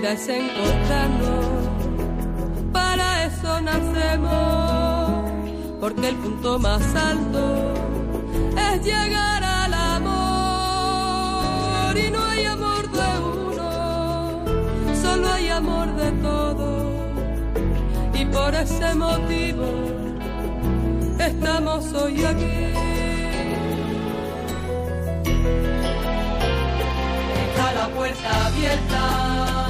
[0.00, 0.16] Vida
[2.72, 5.30] para eso nacemos,
[5.78, 7.74] porque el punto más alto
[8.56, 10.78] es llegar al amor.
[11.98, 14.44] Y no hay amor de uno,
[15.02, 16.82] solo hay amor de todos.
[18.14, 19.66] Y por ese motivo
[21.18, 22.70] estamos hoy aquí.
[27.96, 29.69] Puerta abierta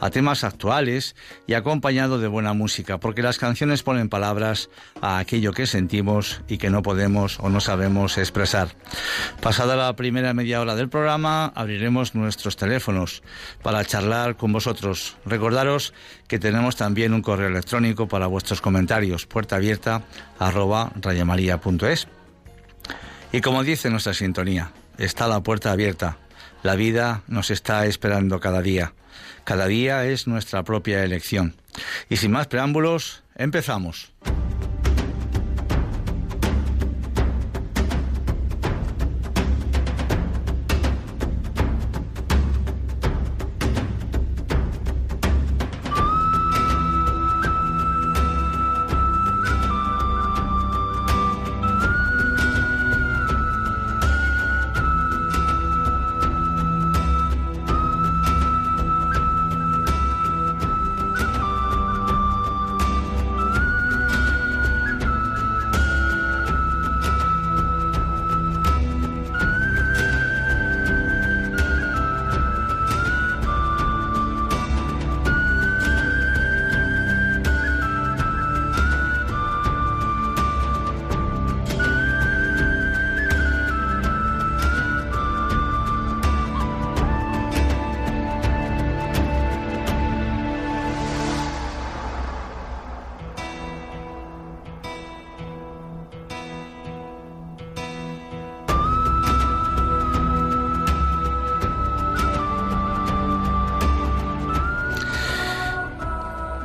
[0.00, 1.14] a temas actuales
[1.46, 4.70] y acompañado de buena música, porque las canciones ponen palabras
[5.00, 8.68] a aquello que sentimos y que no podemos o no sabemos expresar.
[9.40, 13.22] Pasada la primera media hora del programa, abriremos nuestros teléfonos
[13.62, 15.16] para charlar con vosotros.
[15.24, 15.92] Recordaros
[16.28, 20.02] que tenemos también un correo electrónico para vuestros comentarios, puerta abierta.
[23.32, 26.18] Y como dice nuestra sintonía, está la puerta abierta.
[26.62, 28.92] La vida nos está esperando cada día.
[29.50, 31.56] Cada día es nuestra propia elección.
[32.08, 34.12] Y sin más preámbulos, empezamos.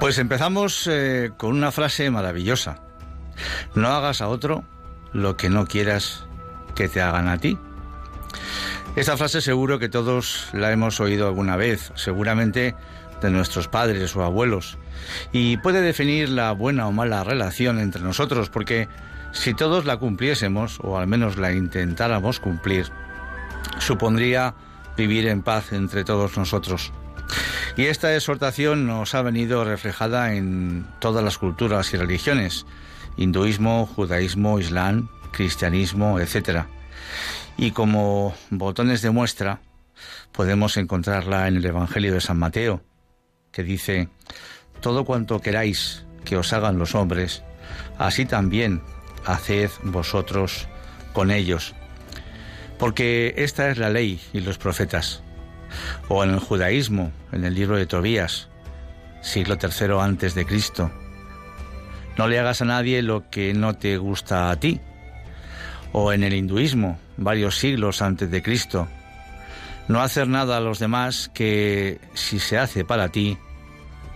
[0.05, 2.77] Pues empezamos eh, con una frase maravillosa.
[3.73, 4.63] No hagas a otro
[5.13, 6.27] lo que no quieras
[6.75, 7.57] que te hagan a ti.
[8.95, 12.75] Esta frase seguro que todos la hemos oído alguna vez, seguramente
[13.19, 14.77] de nuestros padres o abuelos,
[15.31, 18.87] y puede definir la buena o mala relación entre nosotros, porque
[19.31, 22.91] si todos la cumpliésemos, o al menos la intentáramos cumplir,
[23.79, 24.53] supondría
[24.95, 26.93] vivir en paz entre todos nosotros.
[27.77, 32.65] Y esta exhortación nos ha venido reflejada en todas las culturas y religiones,
[33.17, 36.67] hinduismo, judaísmo, islam, cristianismo, etc.
[37.57, 39.59] Y como botones de muestra,
[40.31, 42.81] podemos encontrarla en el Evangelio de San Mateo,
[43.51, 44.07] que dice,
[44.79, 47.43] todo cuanto queráis que os hagan los hombres,
[47.97, 48.81] así también
[49.25, 50.69] haced vosotros
[51.11, 51.75] con ellos.
[52.79, 55.24] Porque esta es la ley y los profetas.
[56.07, 58.47] O en el judaísmo, en el libro de Tobías,
[59.21, 60.91] siglo III antes de Cristo.
[62.17, 64.79] No le hagas a nadie lo que no te gusta a ti.
[65.91, 68.87] O en el hinduismo, varios siglos antes de Cristo.
[69.87, 73.37] No hacer nada a los demás que, si se hace para ti,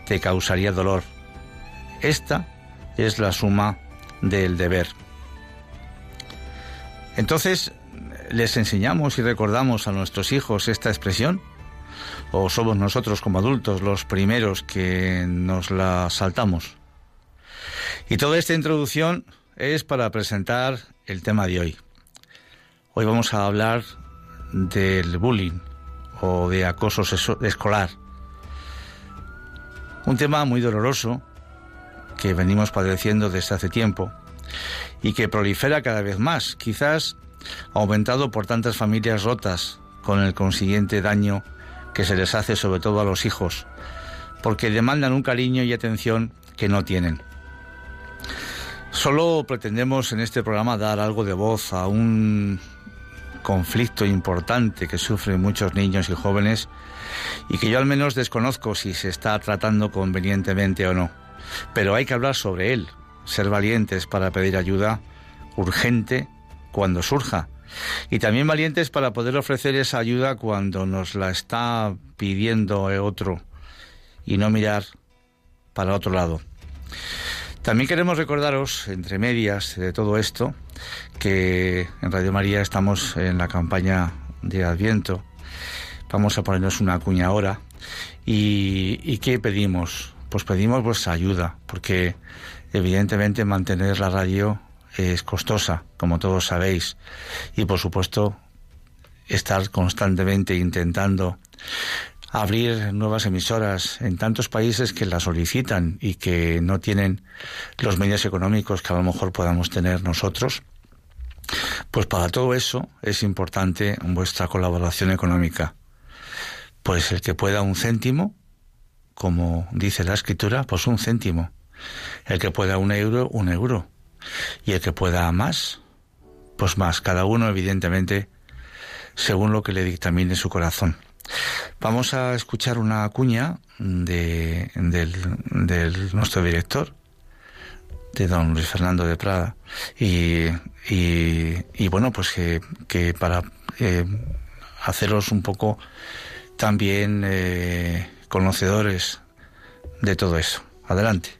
[0.05, 1.03] te causaría dolor.
[2.01, 2.47] Esta
[2.97, 3.77] es la suma
[4.21, 4.87] del deber.
[7.17, 7.71] Entonces,
[8.31, 11.41] ¿les enseñamos y recordamos a nuestros hijos esta expresión?
[12.31, 16.75] ¿O somos nosotros como adultos los primeros que nos la saltamos?
[18.09, 19.25] Y toda esta introducción
[19.55, 21.77] es para presentar el tema de hoy.
[22.93, 23.83] Hoy vamos a hablar
[24.51, 25.59] del bullying
[26.21, 27.03] o de acoso
[27.41, 27.89] escolar.
[30.05, 31.21] Un tema muy doloroso
[32.17, 34.11] que venimos padeciendo desde hace tiempo
[35.01, 37.15] y que prolifera cada vez más, quizás
[37.73, 41.43] aumentado por tantas familias rotas con el consiguiente daño
[41.93, 43.67] que se les hace sobre todo a los hijos,
[44.41, 47.21] porque demandan un cariño y atención que no tienen.
[48.91, 52.59] Solo pretendemos en este programa dar algo de voz a un
[53.43, 56.67] conflicto importante que sufren muchos niños y jóvenes
[57.49, 61.09] y que yo al menos desconozco si se está tratando convenientemente o no.
[61.73, 62.87] Pero hay que hablar sobre él,
[63.25, 65.01] ser valientes para pedir ayuda
[65.55, 66.27] urgente
[66.71, 67.47] cuando surja
[68.09, 73.41] y también valientes para poder ofrecer esa ayuda cuando nos la está pidiendo otro
[74.25, 74.85] y no mirar
[75.73, 76.41] para otro lado.
[77.61, 80.55] También queremos recordaros, entre medias de todo esto,
[81.19, 85.23] que en Radio María estamos en la campaña de Adviento.
[86.11, 87.59] Vamos a ponernos una cuña ahora.
[88.25, 90.13] ¿Y, y qué pedimos?
[90.29, 92.15] Pues pedimos vuestra ayuda, porque
[92.73, 94.59] evidentemente mantener la radio
[94.99, 96.97] es costosa, como todos sabéis,
[97.55, 98.37] y por supuesto
[99.27, 101.37] estar constantemente intentando
[102.31, 107.23] abrir nuevas emisoras en tantos países que las solicitan y que no tienen
[107.79, 110.61] los medios económicos que a lo mejor podamos tener nosotros.
[111.89, 115.75] Pues para todo eso es importante vuestra colaboración económica.
[116.83, 118.35] Pues el que pueda un céntimo,
[119.15, 121.51] como dice la escritura, pues un céntimo.
[122.25, 123.87] El que pueda un euro, un euro.
[124.65, 125.79] Y el que pueda más,
[126.57, 127.01] pues más.
[127.01, 128.29] Cada uno, evidentemente,
[129.15, 130.97] según lo que le dictamine su corazón.
[131.79, 136.93] Vamos a escuchar una cuña de, del, nuestro director,
[138.13, 139.55] de don Luis Fernando de Prada.
[139.97, 140.47] Y,
[140.89, 142.33] y, bueno, pues
[142.87, 143.43] que, para
[143.79, 144.05] eh,
[144.83, 145.77] haceros un poco
[146.57, 149.21] también eh, conocedores
[150.01, 150.61] de todo eso.
[150.87, 151.39] Adelante.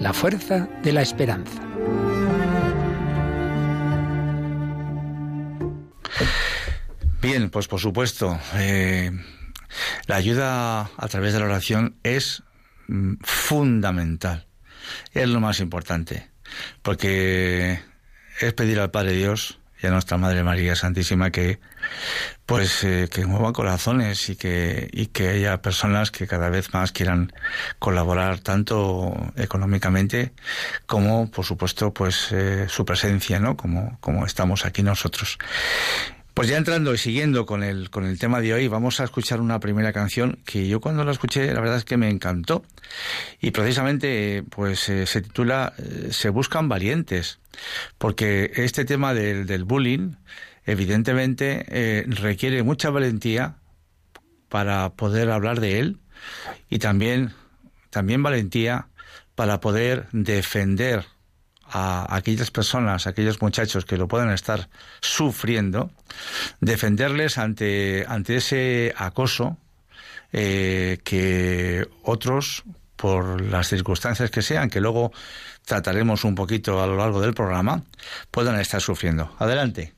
[0.00, 1.60] la fuerza de la esperanza.
[7.20, 9.10] Bien, pues por supuesto, eh,
[10.06, 12.44] la ayuda a través de la oración es
[12.86, 14.46] mm, fundamental,
[15.12, 16.30] es lo más importante,
[16.82, 17.80] porque
[18.40, 21.60] es pedir al Padre Dios y a nuestra Madre María Santísima que
[22.46, 26.92] pues eh, que muevan corazones y que y que haya personas que cada vez más
[26.92, 27.32] quieran
[27.78, 30.32] colaborar tanto económicamente
[30.86, 35.38] como por supuesto pues eh, su presencia no como como estamos aquí nosotros
[36.38, 39.40] pues ya entrando y siguiendo con el, con el tema de hoy, vamos a escuchar
[39.40, 42.64] una primera canción que yo cuando la escuché la verdad es que me encantó.
[43.40, 47.40] Y precisamente pues eh, se titula eh, Se buscan valientes,
[47.98, 50.12] porque este tema del, del bullying
[50.64, 53.56] evidentemente eh, requiere mucha valentía
[54.48, 55.98] para poder hablar de él
[56.70, 57.32] y también,
[57.90, 58.86] también valentía
[59.34, 61.04] para poder defender
[61.70, 64.68] a aquellas personas, a aquellos muchachos que lo puedan estar
[65.00, 65.90] sufriendo,
[66.60, 69.56] defenderles ante, ante ese acoso
[70.32, 72.64] eh, que otros,
[72.96, 75.12] por las circunstancias que sean, que luego
[75.64, 77.82] trataremos un poquito a lo largo del programa,
[78.30, 79.34] puedan estar sufriendo.
[79.38, 79.97] Adelante.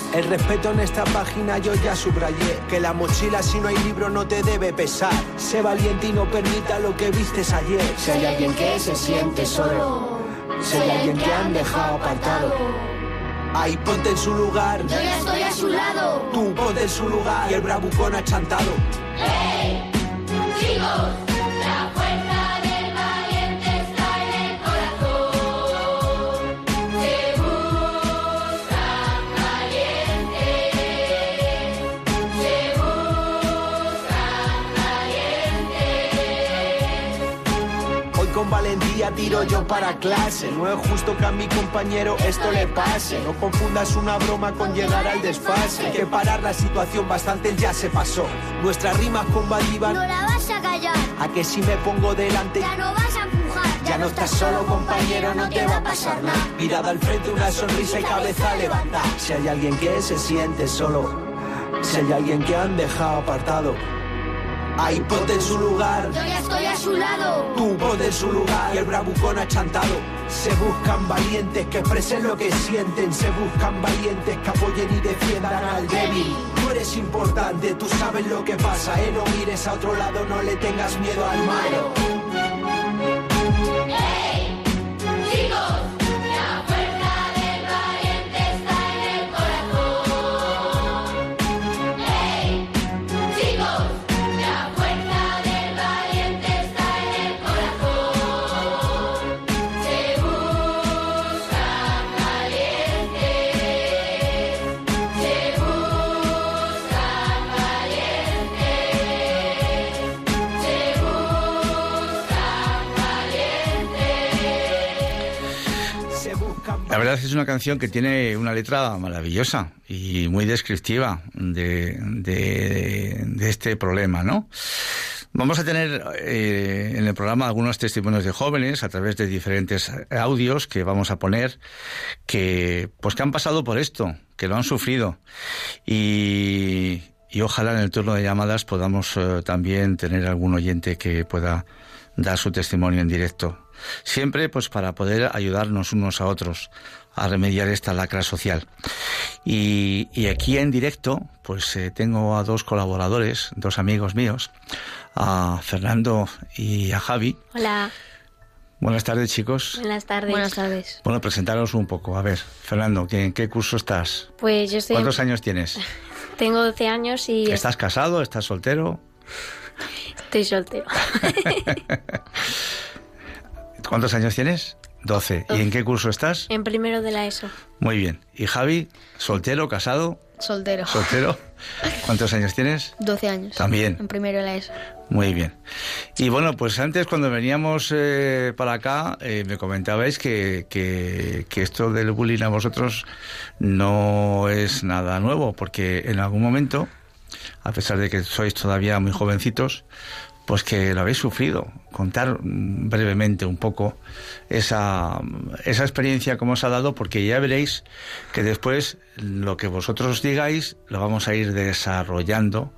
[0.13, 2.59] El respeto en esta página yo ya subrayé.
[2.69, 5.13] Que la mochila si no hay libro no te debe pesar.
[5.37, 7.81] Sé valiente y no permita lo que vistes ayer.
[7.97, 10.19] Si hay alguien que se siente solo,
[10.61, 12.53] Si hay alguien que han dejado apartado.
[13.53, 14.81] Ahí ponte en su lugar.
[14.81, 16.29] Yo ya estoy a su lado.
[16.33, 17.49] Tú ponte en su lugar.
[17.49, 18.71] Y el bravucón achantado.
[19.17, 19.91] ¡Hey!
[20.59, 21.30] Chicos,
[38.91, 40.51] valentía tiro yo para clase.
[40.51, 43.19] No es justo que a mi compañero esto le pase.
[43.23, 45.87] No confundas una broma con llegar al desfase.
[45.87, 48.25] Hay que parar la situación, bastante ya se pasó.
[48.61, 49.93] Nuestras rimas combativas.
[49.93, 50.95] No la vas a callar.
[51.19, 52.59] A que si me pongo delante.
[52.59, 53.83] Ya no vas a empujar.
[53.85, 56.47] Ya no estás solo, compañero, no te va a pasar nada.
[56.57, 59.03] Mirada al frente, una sonrisa y cabeza levantada.
[59.17, 61.19] Si hay alguien que se siente solo,
[61.81, 63.75] si hay alguien que han dejado apartado,
[64.77, 66.09] ahí ponte en su lugar.
[66.11, 67.53] Yo ya estoy a su lado.
[67.55, 69.95] Tú ponte en su lugar y el bravucón achantado.
[70.27, 73.13] Se buscan valientes que expresen lo que sienten.
[73.13, 76.35] Se buscan valientes que apoyen y defiendan al débil.
[76.55, 79.11] Tú eres importante, tú sabes lo que pasa, eh.
[79.13, 82.20] No mires a otro lado, no le tengas miedo al malo.
[117.13, 124.23] Es una canción que tiene una letra maravillosa y muy descriptiva de, de- este problema,
[124.23, 124.47] ¿no?
[125.33, 129.89] Vamos a tener eh, en el programa algunos testimonios de jóvenes a través de diferentes
[130.09, 131.57] audios que vamos a poner
[132.25, 135.17] que pues que han pasado por esto, que lo han sufrido
[135.85, 141.23] y, y ojalá en el turno de llamadas podamos eh, también tener algún oyente que
[141.25, 141.65] pueda
[142.17, 143.57] dar su testimonio en directo.
[144.03, 146.69] Siempre pues para poder ayudarnos unos a otros
[147.15, 148.67] a remediar esta lacra social.
[149.45, 154.51] Y, y aquí en directo pues eh, tengo a dos colaboradores, dos amigos míos,
[155.15, 157.37] a Fernando y a Javi.
[157.53, 157.89] Hola,
[158.79, 159.77] Buenas tardes chicos.
[159.79, 160.31] buenas tardes.
[160.31, 161.01] Buenas tardes.
[161.03, 162.17] Bueno, presentaros un poco.
[162.17, 164.29] A ver, Fernando, ¿qué- ¿en qué curso estás?
[164.39, 165.77] Pues yo estoy, ¿Cuántos años tienes?
[166.37, 168.23] tengo 12 años y ¿Estás casado?
[168.23, 168.99] ¿Estás soltero?
[170.23, 170.85] estoy soltero.
[173.87, 174.77] ¿Cuántos años tienes?
[175.03, 175.45] 12.
[175.49, 176.47] ¿Y en qué curso estás?
[176.49, 177.47] en primero de la ESO,
[177.79, 178.19] Muy bien.
[178.35, 178.87] ¿Y Javi?
[179.17, 179.67] ¿Soltero?
[179.67, 180.19] ¿Casado?
[180.39, 180.85] Soltero.
[180.87, 181.37] ¿Soltero?
[182.05, 182.95] ¿Cuántos años tienes?
[182.99, 183.55] 12 años.
[183.55, 183.97] También.
[183.99, 184.73] En primero de la ESO.
[185.09, 185.53] Muy bien.
[186.17, 191.61] Y bueno, pues antes cuando veníamos eh, para acá eh, me comentabais que, que, que
[191.61, 193.05] esto del bullying a vosotros
[193.59, 196.87] no es nada nuevo, porque en algún momento,
[197.61, 199.83] a pesar de que sois todavía muy jovencitos,
[200.45, 201.67] pues que lo habéis sufrido.
[201.91, 203.95] Contar brevemente un poco
[204.49, 205.21] esa,
[205.65, 207.83] esa experiencia que os ha dado, porque ya veréis
[208.33, 212.73] que después lo que vosotros digáis lo vamos a ir desarrollando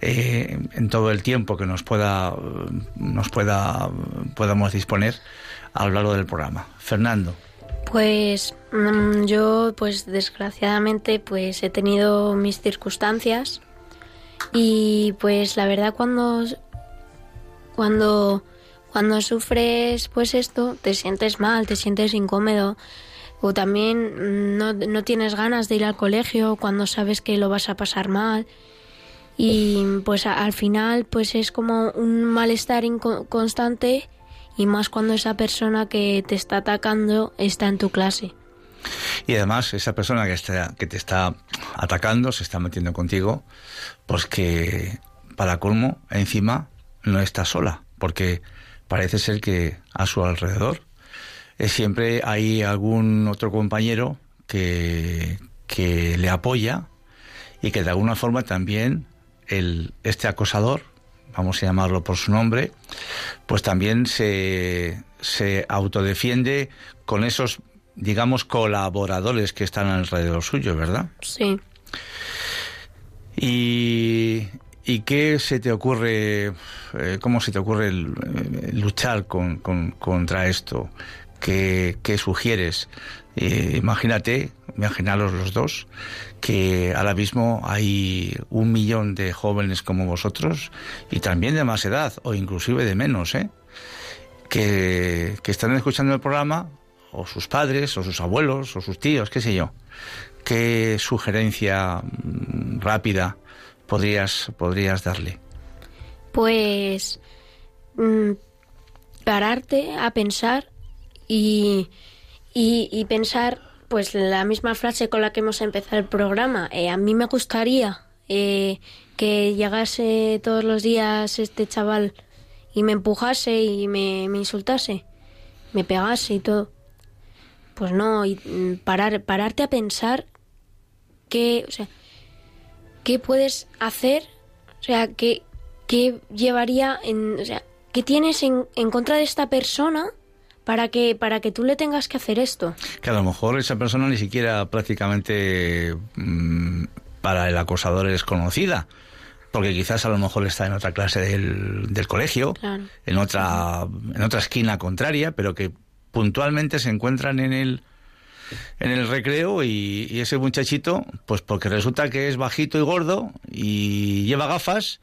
[0.00, 2.34] eh, en todo el tiempo que nos pueda
[2.96, 3.88] nos pueda
[4.34, 5.14] podamos disponer
[5.72, 6.66] a lo largo del programa.
[6.78, 7.34] Fernando,
[7.90, 13.60] Pues mm, yo, pues desgraciadamente, pues he tenido mis circunstancias
[14.52, 16.44] y pues la verdad cuando
[17.76, 18.42] cuando
[18.92, 22.76] cuando sufres pues esto te sientes mal, te sientes incómodo
[23.40, 27.48] o también mm, no, no tienes ganas de ir al colegio cuando sabes que lo
[27.48, 28.46] vas a pasar mal
[29.36, 32.84] y pues al final pues es como un malestar
[33.28, 34.08] constante
[34.56, 38.32] y más cuando esa persona que te está atacando está en tu clase.
[39.26, 41.34] Y además, esa persona que, está, que te está
[41.74, 43.42] atacando, se está metiendo contigo,
[44.06, 44.98] pues que
[45.36, 46.68] para colmo, encima,
[47.06, 48.42] no está sola, porque
[48.88, 50.82] parece ser que a su alrededor
[51.58, 56.88] eh, siempre hay algún otro compañero que, que le apoya
[57.62, 59.06] y que de alguna forma también
[59.46, 60.82] el, este acosador,
[61.36, 62.72] vamos a llamarlo por su nombre,
[63.46, 66.68] pues también se, se autodefiende
[67.04, 67.60] con esos,
[67.94, 71.08] digamos, colaboradores que están alrededor suyo, ¿verdad?
[71.22, 71.58] Sí.
[73.36, 74.48] ¿Y,
[74.86, 76.52] y qué se te ocurre,
[76.94, 80.88] eh, cómo se te ocurre eh, luchar con, con- contra esto?
[81.40, 82.88] ¿Qué, sugieres?
[83.36, 85.86] Eh, imagínate, imaginaros los dos,
[86.40, 90.72] que ahora mismo hay un millón de jóvenes como vosotros
[91.10, 93.50] y también de más edad o inclusive de menos, ¿eh?
[94.48, 96.68] que, que están escuchando el programa,
[97.12, 99.72] o sus padres, o sus abuelos, o sus tíos, qué sé yo.
[100.44, 103.36] ¿Qué sugerencia mm, rápida
[103.86, 105.38] podrías, podrías darle?
[106.32, 107.20] Pues
[107.94, 108.32] mm,
[109.24, 110.68] pararte a pensar
[111.28, 111.88] y,
[112.54, 116.68] y, pensar pues la misma frase con la que hemos empezado el programa.
[116.72, 118.80] Eh, a mí me gustaría eh,
[119.16, 122.14] que llegase todos los días este chaval
[122.74, 125.04] y me empujase y me, me insultase,
[125.72, 126.70] me pegase y todo.
[127.74, 130.26] Pues no, y mm, parar, pararte a pensar
[131.28, 131.88] qué, o sea,
[133.06, 134.24] qué puedes hacer,
[134.80, 135.42] o sea, qué,
[135.86, 140.06] qué llevaría en, o sea, qué tienes en, en contra de esta persona
[140.64, 142.74] para que para que tú le tengas que hacer esto.
[143.00, 146.86] Que a lo mejor esa persona ni siquiera prácticamente mm,
[147.20, 148.88] para el acosador es conocida,
[149.52, 152.82] porque quizás a lo mejor está en otra clase del, del colegio, Claro.
[153.06, 155.70] en otra en otra esquina contraria, pero que
[156.10, 157.82] puntualmente se encuentran en el
[158.78, 164.24] en el recreo y, ese muchachito, pues porque resulta que es bajito y gordo y
[164.24, 165.00] lleva gafas,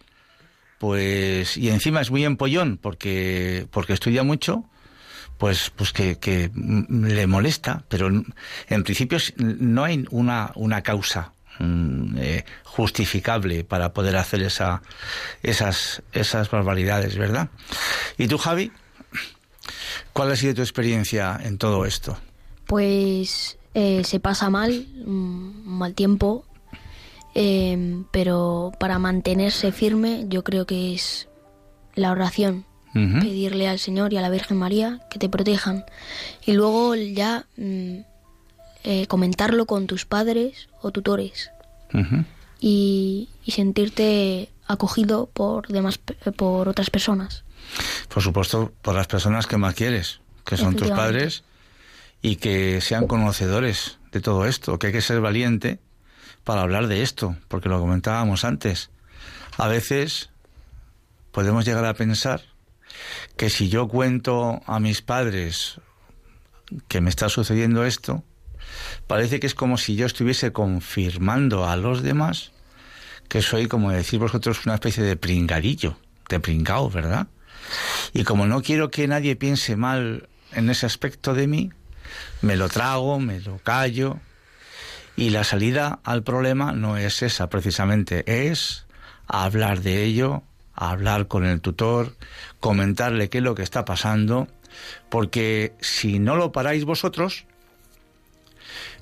[0.79, 4.65] pues y encima es muy empollón porque porque estudia mucho,
[5.37, 12.17] pues pues que, que le molesta, pero en principio no hay una una causa mm,
[12.17, 14.81] eh, justificable para poder hacer esa
[15.41, 17.49] esas esas barbaridades, ¿verdad?
[18.17, 18.71] ¿Y tú, Javi?
[20.11, 22.17] ¿Cuál ha sido tu experiencia en todo esto?
[22.65, 26.45] Pues eh, se pasa mal, un mal tiempo,
[27.35, 31.27] eh, pero para mantenerse firme yo creo que es
[31.95, 35.83] la oración, pedirle al Señor y a la Virgen María que te protejan.
[36.45, 37.97] Y luego ya mm,
[38.83, 41.49] eh, comentarlo con tus padres o tutores.
[42.59, 45.99] Y, y sentirte acogido por demás
[46.35, 47.43] por otras personas.
[48.09, 51.43] Por supuesto, por las personas que más quieres, que son tus padres,
[52.23, 55.79] y que sean conocedores de todo esto, que hay que ser valiente
[56.45, 58.89] para hablar de esto, porque lo comentábamos antes.
[59.57, 60.29] A veces
[61.31, 62.41] podemos llegar a pensar
[63.35, 65.81] que si yo cuento a mis padres
[66.87, 68.23] que me está sucediendo esto,
[69.05, 72.53] parece que es como si yo estuviese confirmando a los demás
[73.27, 75.97] que soy, como decir vosotros, una especie de pringadillo,
[76.29, 77.27] de pringao, ¿verdad?
[78.13, 81.71] Y como no quiero que nadie piense mal en ese aspecto de mí,
[82.41, 84.19] me lo trago, me lo callo.
[85.15, 88.85] Y la salida al problema no es esa precisamente, es
[89.27, 92.15] hablar de ello, hablar con el tutor,
[92.59, 94.47] comentarle qué es lo que está pasando,
[95.09, 97.45] porque si no lo paráis vosotros,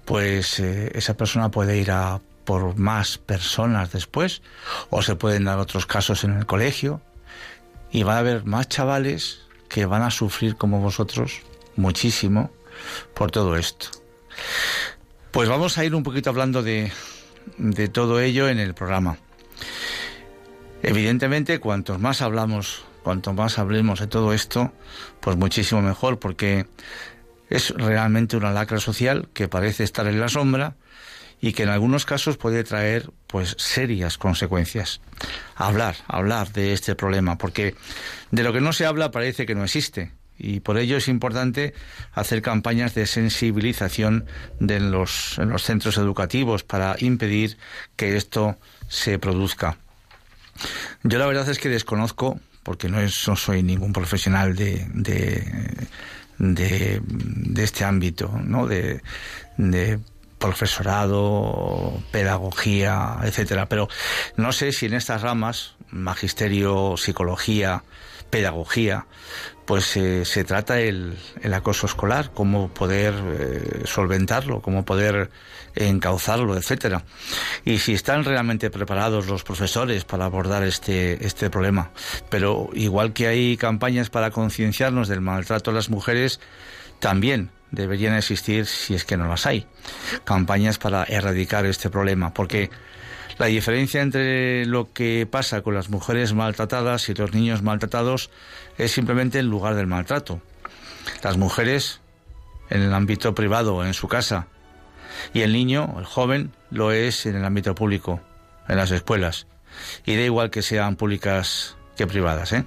[0.06, 4.42] pues eh, esa persona puede ir a por más personas después,
[4.90, 7.02] o se pueden dar otros casos en el colegio,
[7.92, 11.42] y va a haber más chavales que van a sufrir como vosotros
[11.76, 12.52] muchísimo
[13.14, 13.88] por todo esto.
[15.32, 16.92] Pues vamos a ir un poquito hablando de,
[17.58, 19.18] de todo ello en el programa.
[20.84, 24.74] Evidentemente, cuantos más hablamos, cuanto más hablemos de todo esto,
[25.20, 26.66] pues muchísimo mejor, porque
[27.50, 30.76] es realmente una lacra social que parece estar en la sombra
[31.42, 35.02] y que en algunos casos puede traer pues serias consecuencias.
[35.56, 37.76] Hablar, hablar de este problema, porque
[38.30, 40.12] de lo que no se habla parece que no existe.
[40.44, 41.76] Y por ello es importante
[42.14, 44.26] hacer campañas de sensibilización
[44.60, 47.58] de los, en los centros educativos para impedir
[47.96, 49.78] que esto se produzca.
[51.04, 54.88] Yo la verdad es que desconozco, porque no, es, no soy ningún profesional de,
[56.40, 57.02] de,
[57.58, 58.66] este ámbito, ¿no?
[58.66, 59.02] De,
[59.58, 60.00] de
[60.40, 63.68] profesorado, pedagogía, etcétera.
[63.70, 63.88] Pero
[64.38, 67.84] no sé si en estas ramas, magisterio, psicología,
[68.32, 69.06] pedagogía,
[69.72, 75.30] pues eh, se trata el, el, acoso escolar, cómo poder eh, solventarlo, cómo poder
[75.76, 77.06] encauzarlo, etcétera.
[77.64, 81.92] Y si están realmente preparados los profesores para abordar este, este problema.
[82.30, 86.42] Pero igual que hay campañas para concienciarnos del maltrato a las mujeres,
[87.00, 89.68] también deberían existir, si es que no las hay,
[90.26, 92.70] campañas para erradicar este problema, porque
[93.38, 98.30] la diferencia entre lo que pasa con las mujeres maltratadas y los niños maltratados
[98.78, 100.42] es simplemente el lugar del maltrato.
[101.24, 102.02] Las mujeres
[102.70, 104.48] en el ámbito privado, en su casa,
[105.34, 108.22] y el niño, el joven, lo es en el ámbito público,
[108.68, 109.48] en las escuelas.
[110.06, 112.66] Y da igual que sean públicas que privadas, ¿eh?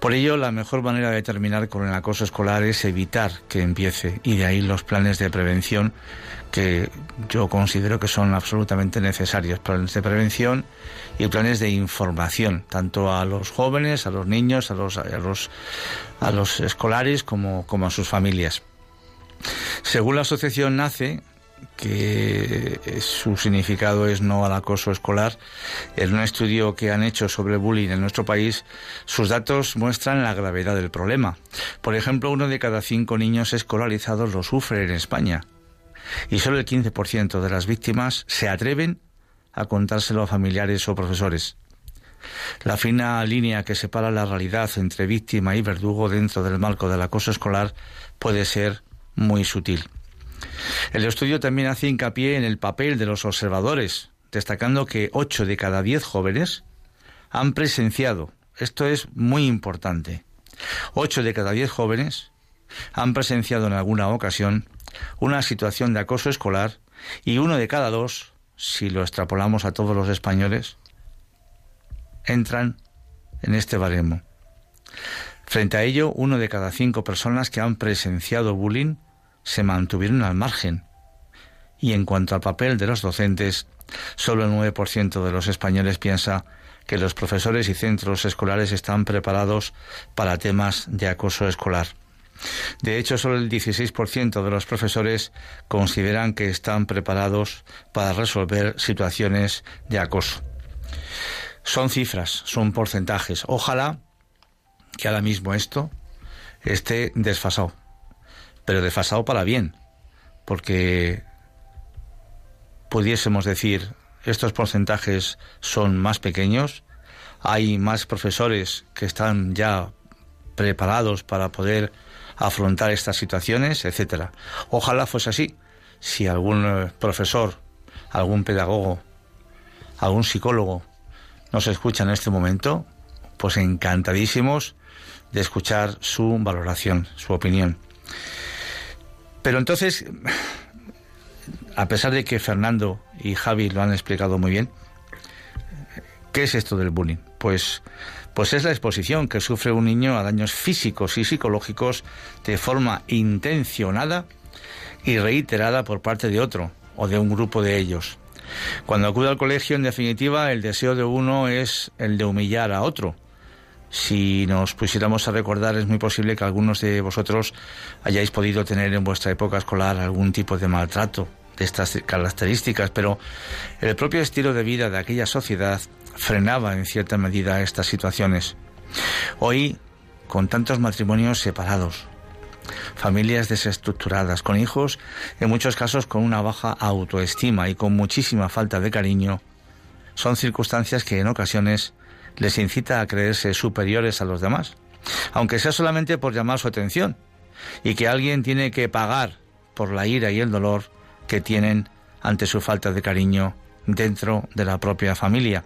[0.00, 4.20] Por ello, la mejor manera de terminar con el acoso escolar es evitar que empiece,
[4.22, 5.92] y de ahí los planes de prevención
[6.50, 6.90] que
[7.28, 10.64] yo considero que son absolutamente necesarios, planes de prevención
[11.18, 15.50] y planes de información, tanto a los jóvenes, a los niños, a los, a los,
[16.20, 18.62] a los escolares como, como a sus familias.
[19.82, 21.22] Según la asociación NACE,
[21.76, 25.38] que su significado es no al acoso escolar.
[25.96, 28.64] En un estudio que han hecho sobre bullying en nuestro país,
[29.04, 31.36] sus datos muestran la gravedad del problema.
[31.80, 35.42] Por ejemplo, uno de cada cinco niños escolarizados lo sufre en España.
[36.30, 39.00] Y solo el 15% de las víctimas se atreven
[39.52, 41.56] a contárselo a familiares o profesores.
[42.64, 47.02] La fina línea que separa la realidad entre víctima y verdugo dentro del marco del
[47.02, 47.74] acoso escolar
[48.18, 48.82] puede ser
[49.14, 49.84] muy sutil.
[50.92, 55.56] El estudio también hace hincapié en el papel de los observadores, destacando que 8 de
[55.56, 56.64] cada 10 jóvenes
[57.30, 60.24] han presenciado, esto es muy importante,
[60.94, 62.32] 8 de cada 10 jóvenes
[62.92, 64.68] han presenciado en alguna ocasión
[65.18, 66.78] una situación de acoso escolar
[67.24, 70.78] y uno de cada dos, si lo extrapolamos a todos los españoles,
[72.24, 72.80] entran
[73.42, 74.22] en este baremo.
[75.46, 78.96] Frente a ello, uno de cada cinco personas que han presenciado bullying
[79.46, 80.84] se mantuvieron al margen.
[81.78, 83.68] Y en cuanto al papel de los docentes,
[84.16, 86.44] solo el 9% de los españoles piensa
[86.84, 89.72] que los profesores y centros escolares están preparados
[90.16, 91.86] para temas de acoso escolar.
[92.82, 95.32] De hecho, solo el 16% de los profesores
[95.68, 100.42] consideran que están preparados para resolver situaciones de acoso.
[101.62, 103.44] Son cifras, son porcentajes.
[103.46, 104.00] Ojalá
[104.98, 105.90] que ahora mismo esto
[106.64, 107.72] esté desfasado
[108.66, 109.74] pero desfasado para bien,
[110.44, 111.22] porque
[112.90, 116.82] pudiésemos decir estos porcentajes son más pequeños,
[117.40, 119.90] hay más profesores que están ya
[120.56, 121.92] preparados para poder
[122.36, 124.32] afrontar estas situaciones, etcétera.
[124.70, 125.56] Ojalá fuese así.
[126.00, 127.54] Si algún eh, profesor,
[128.10, 129.00] algún pedagogo,
[129.98, 130.82] algún psicólogo
[131.52, 132.84] nos escucha en este momento,
[133.36, 134.74] pues encantadísimos
[135.32, 137.78] de escuchar su valoración, su opinión.
[139.46, 140.04] Pero entonces,
[141.76, 144.68] a pesar de que Fernando y Javi lo han explicado muy bien,
[146.32, 147.18] ¿qué es esto del bullying?
[147.38, 147.80] Pues,
[148.34, 152.02] pues es la exposición que sufre un niño a daños físicos y psicológicos
[152.44, 154.24] de forma intencionada
[155.04, 158.18] y reiterada por parte de otro o de un grupo de ellos.
[158.84, 162.82] Cuando acude al colegio, en definitiva, el deseo de uno es el de humillar a
[162.82, 163.14] otro
[163.90, 167.54] si nos pusiéramos a recordar, es muy posible que algunos de vosotros
[168.02, 173.18] hayáis podido tener en vuestra época escolar algún tipo de maltrato de estas características, pero
[173.80, 175.80] el propio estilo de vida de aquella sociedad
[176.14, 178.56] frenaba en cierta medida estas situaciones.
[179.38, 179.78] Hoy,
[180.26, 182.06] con tantos matrimonios separados,
[182.94, 184.98] familias desestructuradas, con hijos
[185.40, 189.40] en muchos casos con una baja autoestima y con muchísima falta de cariño,
[190.14, 191.94] son circunstancias que en ocasiones
[192.36, 194.76] les incita a creerse superiores a los demás,
[195.32, 197.16] aunque sea solamente por llamar su atención,
[197.82, 199.38] y que alguien tiene que pagar
[199.74, 200.84] por la ira y el dolor
[201.26, 201.88] que tienen
[202.22, 203.54] ante su falta de cariño
[203.86, 205.64] dentro de la propia familia,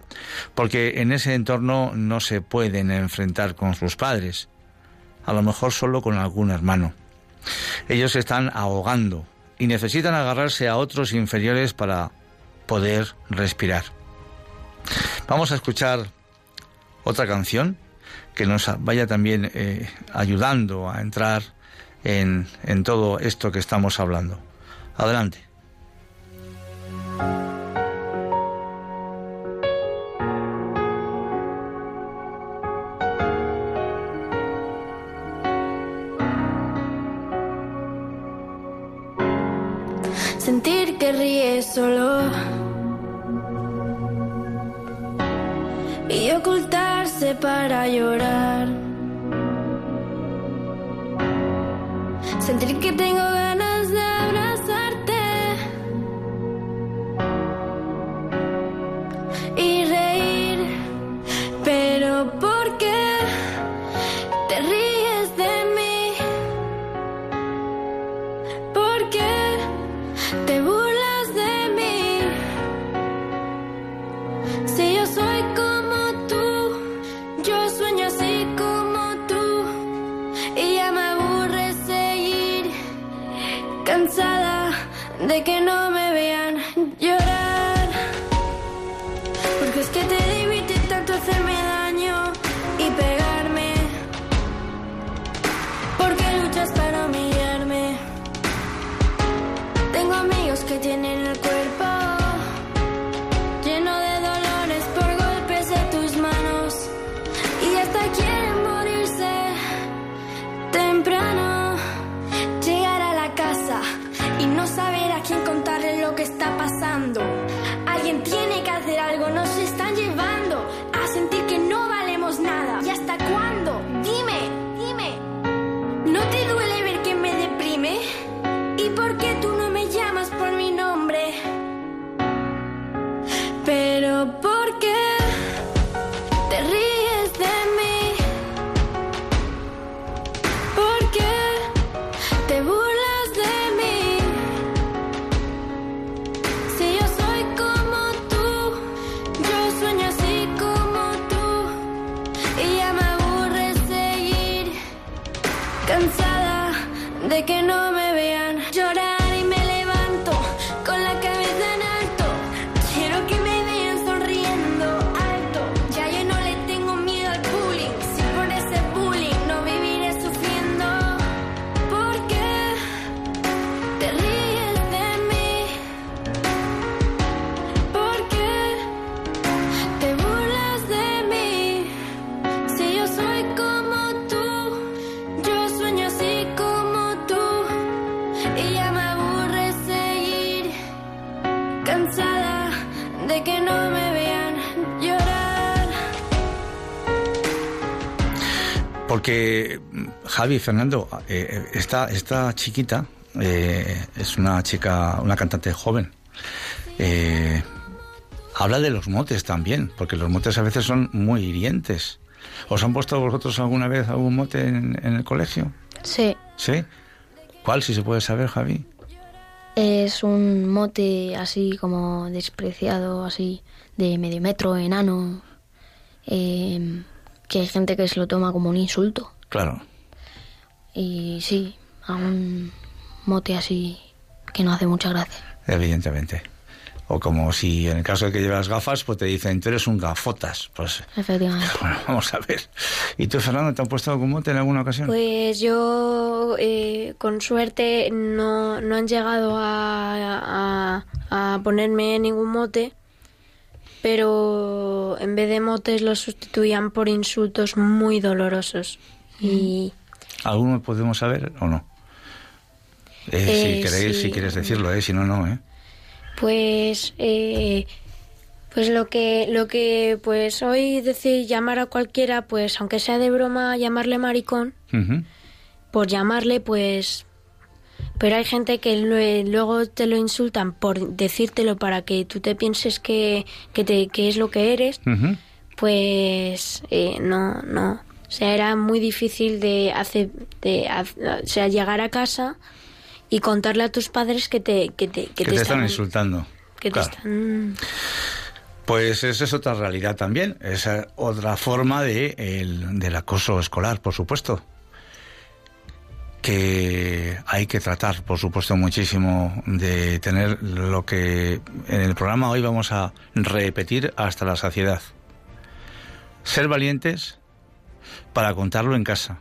[0.53, 4.47] porque en ese entorno no se pueden enfrentar con sus padres,
[5.25, 6.93] a lo mejor solo con algún hermano.
[7.89, 9.25] Ellos se están ahogando
[9.57, 12.11] y necesitan agarrarse a otros inferiores para
[12.67, 13.83] poder respirar.
[15.27, 16.07] Vamos a escuchar
[17.03, 17.77] otra canción
[18.35, 21.43] que nos vaya también eh, ayudando a entrar
[22.03, 24.39] en, en todo esto que estamos hablando.
[24.97, 25.51] Adelante.
[40.51, 42.29] sentir que ríes solo
[46.11, 48.67] y ocultarse para llorar.
[52.39, 53.70] Sentir que tengo ganas
[199.31, 199.79] Porque,
[200.25, 203.05] Javi, Fernando, eh, eh, esta, esta chiquita
[203.39, 206.11] eh, es una chica, una cantante joven.
[206.99, 207.63] Eh,
[208.55, 212.19] habla de los motes también, porque los motes a veces son muy hirientes.
[212.67, 215.71] ¿Os han puesto vosotros alguna vez algún mote en, en el colegio?
[216.03, 216.83] Sí, ¿Sí?
[217.63, 218.83] ¿Cuál, si se puede saber, Javi?
[219.77, 223.61] es un mote así como despreciado, así
[223.95, 225.41] de medio metro, enano,
[226.27, 227.01] eh,
[227.51, 229.33] que hay gente que se lo toma como un insulto.
[229.49, 229.81] Claro.
[230.93, 231.75] Y sí,
[232.07, 232.71] a un
[233.25, 233.99] mote así
[234.53, 235.59] que no hace mucha gracia.
[235.67, 236.43] Evidentemente.
[237.07, 239.85] O como si en el caso de que llevas gafas, pues te dicen, tú eres
[239.85, 240.69] un gafotas.
[240.73, 241.67] Pues Efectivamente.
[241.81, 242.61] bueno, vamos a ver.
[243.17, 245.07] ¿Y tú, Fernando, te han puesto algún mote en alguna ocasión?
[245.07, 252.93] Pues yo, eh, con suerte, no, no han llegado a, a- a ponerme ningún mote,
[254.01, 258.99] pero en vez de motes los sustituían por insultos muy dolorosos.
[259.39, 259.93] Y
[260.43, 261.85] ¿Alguno podemos saber o no?
[263.31, 264.21] Eh, Eh, si queréis, sí.
[264.23, 265.59] si quieres decirlo, eh, si no, no, ¿eh?
[266.39, 267.85] pues, eh,
[268.73, 273.29] pues lo que, lo que, pues hoy decir llamar a cualquiera, pues aunque sea de
[273.29, 274.73] broma, llamarle maricón,
[275.91, 277.25] por llamarle, pues...
[278.21, 282.53] Pero hay gente que lue- luego te lo insultan por decírtelo para que tú te
[282.55, 285.01] pienses que, que, te, que es lo que eres,
[285.75, 287.93] pues eh, no, no.
[288.27, 290.29] O sea, era muy difícil de hacer,
[290.61, 290.87] de,
[291.43, 292.57] o sea, llegar a casa
[293.29, 296.45] y contarle a tus padres que te, que te, Que, te, están insultando.
[296.79, 297.75] que te están-
[298.85, 300.57] Pues esa es otra realidad también.
[300.61, 304.61] Es eh, otra forma de, el- del acoso escolar, por supuesto.
[306.41, 312.61] Que hay que tratar, por supuesto, muchísimo de tener lo que en el programa hoy
[312.61, 315.01] vamos a repetir hasta la saciedad.
[316.43, 317.39] Ser valientes
[318.33, 319.39] para contarlo en casa.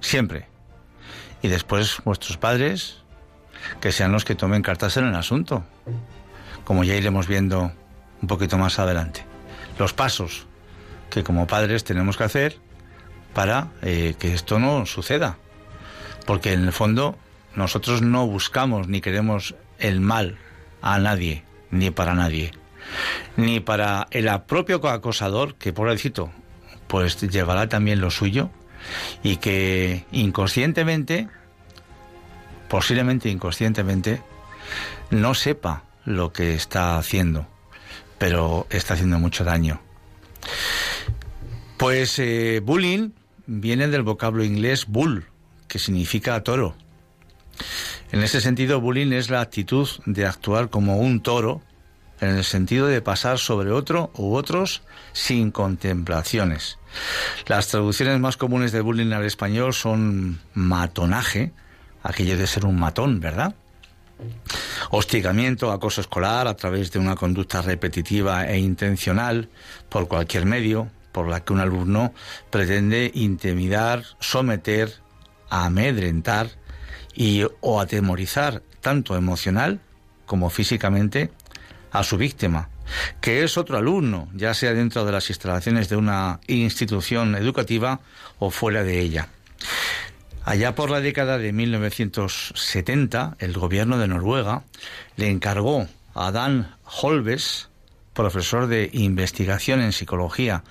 [0.00, 0.48] Siempre.
[1.42, 3.04] Y después vuestros padres,
[3.80, 5.64] que sean los que tomen cartas en el asunto.
[6.64, 7.72] Como ya iremos viendo
[8.22, 9.26] un poquito más adelante.
[9.78, 10.46] Los pasos
[11.10, 12.58] que como padres tenemos que hacer
[13.34, 15.38] para eh, que esto no suceda.
[16.24, 17.16] Porque en el fondo
[17.54, 20.38] nosotros no buscamos ni queremos el mal
[20.82, 22.52] a nadie, ni para nadie,
[23.36, 26.30] ni para el propio acosador, que pobrecito,
[26.86, 28.50] pues llevará también lo suyo,
[29.22, 31.28] y que inconscientemente,
[32.68, 34.22] posiblemente inconscientemente,
[35.10, 37.46] no sepa lo que está haciendo,
[38.18, 39.80] pero está haciendo mucho daño.
[41.76, 43.10] Pues eh, bullying
[43.46, 45.26] viene del vocablo inglés bull,
[45.74, 46.76] que significa toro.
[48.12, 51.62] En ese sentido, bullying es la actitud de actuar como un toro,
[52.20, 56.78] en el sentido de pasar sobre otro u otros sin contemplaciones.
[57.48, 61.52] Las traducciones más comunes de bullying al español son matonaje,
[62.04, 63.56] aquello de ser un matón, ¿verdad?
[64.90, 69.48] Hostigamiento, acoso escolar a través de una conducta repetitiva e intencional
[69.88, 72.14] por cualquier medio por la que un alumno
[72.50, 75.02] pretende intimidar, someter,
[75.48, 76.50] amedrentar
[77.14, 79.80] y o atemorizar tanto emocional
[80.26, 81.30] como físicamente
[81.92, 82.68] a su víctima,
[83.20, 88.00] que es otro alumno, ya sea dentro de las instalaciones de una institución educativa
[88.38, 89.28] o fuera de ella.
[90.44, 94.64] Allá por la década de 1970, el gobierno de Noruega
[95.16, 97.70] le encargó a Dan Holves,
[98.14, 100.62] profesor de investigación en psicología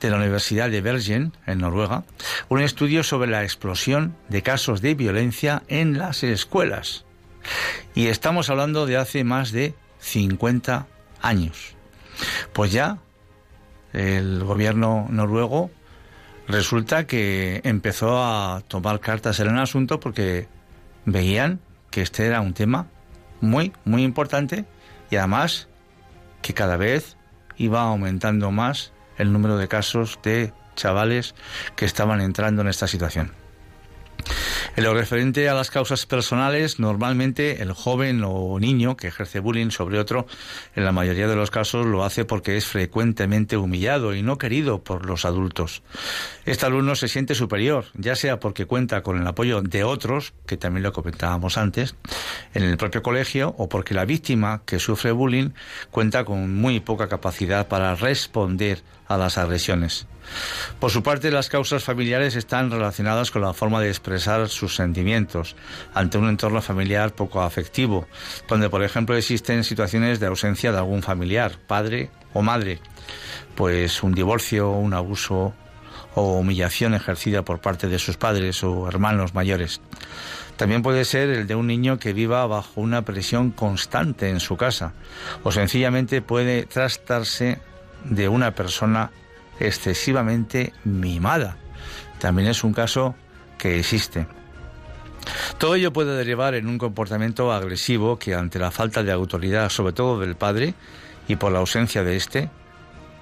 [0.00, 2.04] de la Universidad de Bergen, en Noruega,
[2.48, 7.04] un estudio sobre la explosión de casos de violencia en las escuelas.
[7.94, 10.86] Y estamos hablando de hace más de 50
[11.20, 11.74] años.
[12.52, 12.98] Pues ya
[13.92, 15.70] el gobierno noruego
[16.46, 20.48] resulta que empezó a tomar cartas en el asunto porque
[21.04, 22.86] veían que este era un tema
[23.40, 24.64] muy, muy importante
[25.10, 25.68] y además
[26.44, 27.16] que cada vez
[27.56, 31.34] iba aumentando más el número de casos de chavales
[31.74, 33.32] que estaban entrando en esta situación.
[34.76, 39.70] En lo referente a las causas personales, normalmente el joven o niño que ejerce bullying
[39.70, 40.26] sobre otro,
[40.74, 44.82] en la mayoría de los casos lo hace porque es frecuentemente humillado y no querido
[44.82, 45.82] por los adultos.
[46.44, 50.56] Este alumno se siente superior, ya sea porque cuenta con el apoyo de otros, que
[50.56, 51.94] también lo comentábamos antes,
[52.52, 55.50] en el propio colegio, o porque la víctima que sufre bullying
[55.90, 60.06] cuenta con muy poca capacidad para responder a las agresiones.
[60.80, 65.56] Por su parte, las causas familiares están relacionadas con la forma de expresar sus sentimientos
[65.92, 68.06] ante un entorno familiar poco afectivo,
[68.48, 72.80] donde, por ejemplo, existen situaciones de ausencia de algún familiar, padre o madre,
[73.54, 75.54] pues un divorcio, un abuso
[76.14, 79.80] o humillación ejercida por parte de sus padres o hermanos mayores.
[80.56, 84.56] También puede ser el de un niño que viva bajo una presión constante en su
[84.56, 84.92] casa
[85.42, 87.58] o sencillamente puede tratarse
[88.04, 89.10] de una persona
[89.58, 91.56] excesivamente mimada.
[92.18, 93.14] También es un caso
[93.58, 94.26] que existe.
[95.58, 99.92] Todo ello puede derivar en un comportamiento agresivo que ante la falta de autoridad, sobre
[99.92, 100.74] todo del padre,
[101.28, 102.50] y por la ausencia de éste,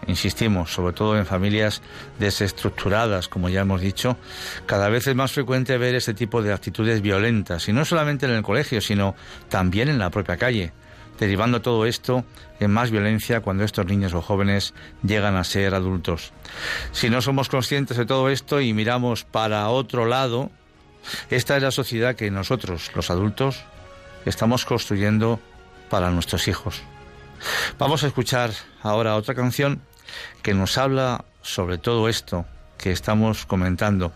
[0.08, 1.80] insistimos, sobre todo en familias
[2.18, 4.16] desestructuradas, como ya hemos dicho,
[4.66, 8.32] cada vez es más frecuente ver este tipo de actitudes violentas, y no solamente en
[8.32, 9.14] el colegio, sino
[9.48, 10.72] también en la propia calle
[11.18, 12.25] derivando todo esto
[12.61, 16.33] en más violencia cuando estos niños o jóvenes llegan a ser adultos.
[16.92, 20.51] Si no somos conscientes de todo esto y miramos para otro lado,
[21.31, 23.62] esta es la sociedad que nosotros, los adultos,
[24.25, 25.40] estamos construyendo
[25.90, 26.83] para nuestros hijos.
[27.79, 28.51] Vamos a escuchar
[28.83, 29.83] ahora otra canción
[30.42, 32.46] que nos habla sobre todo esto
[32.79, 34.12] que estamos comentando.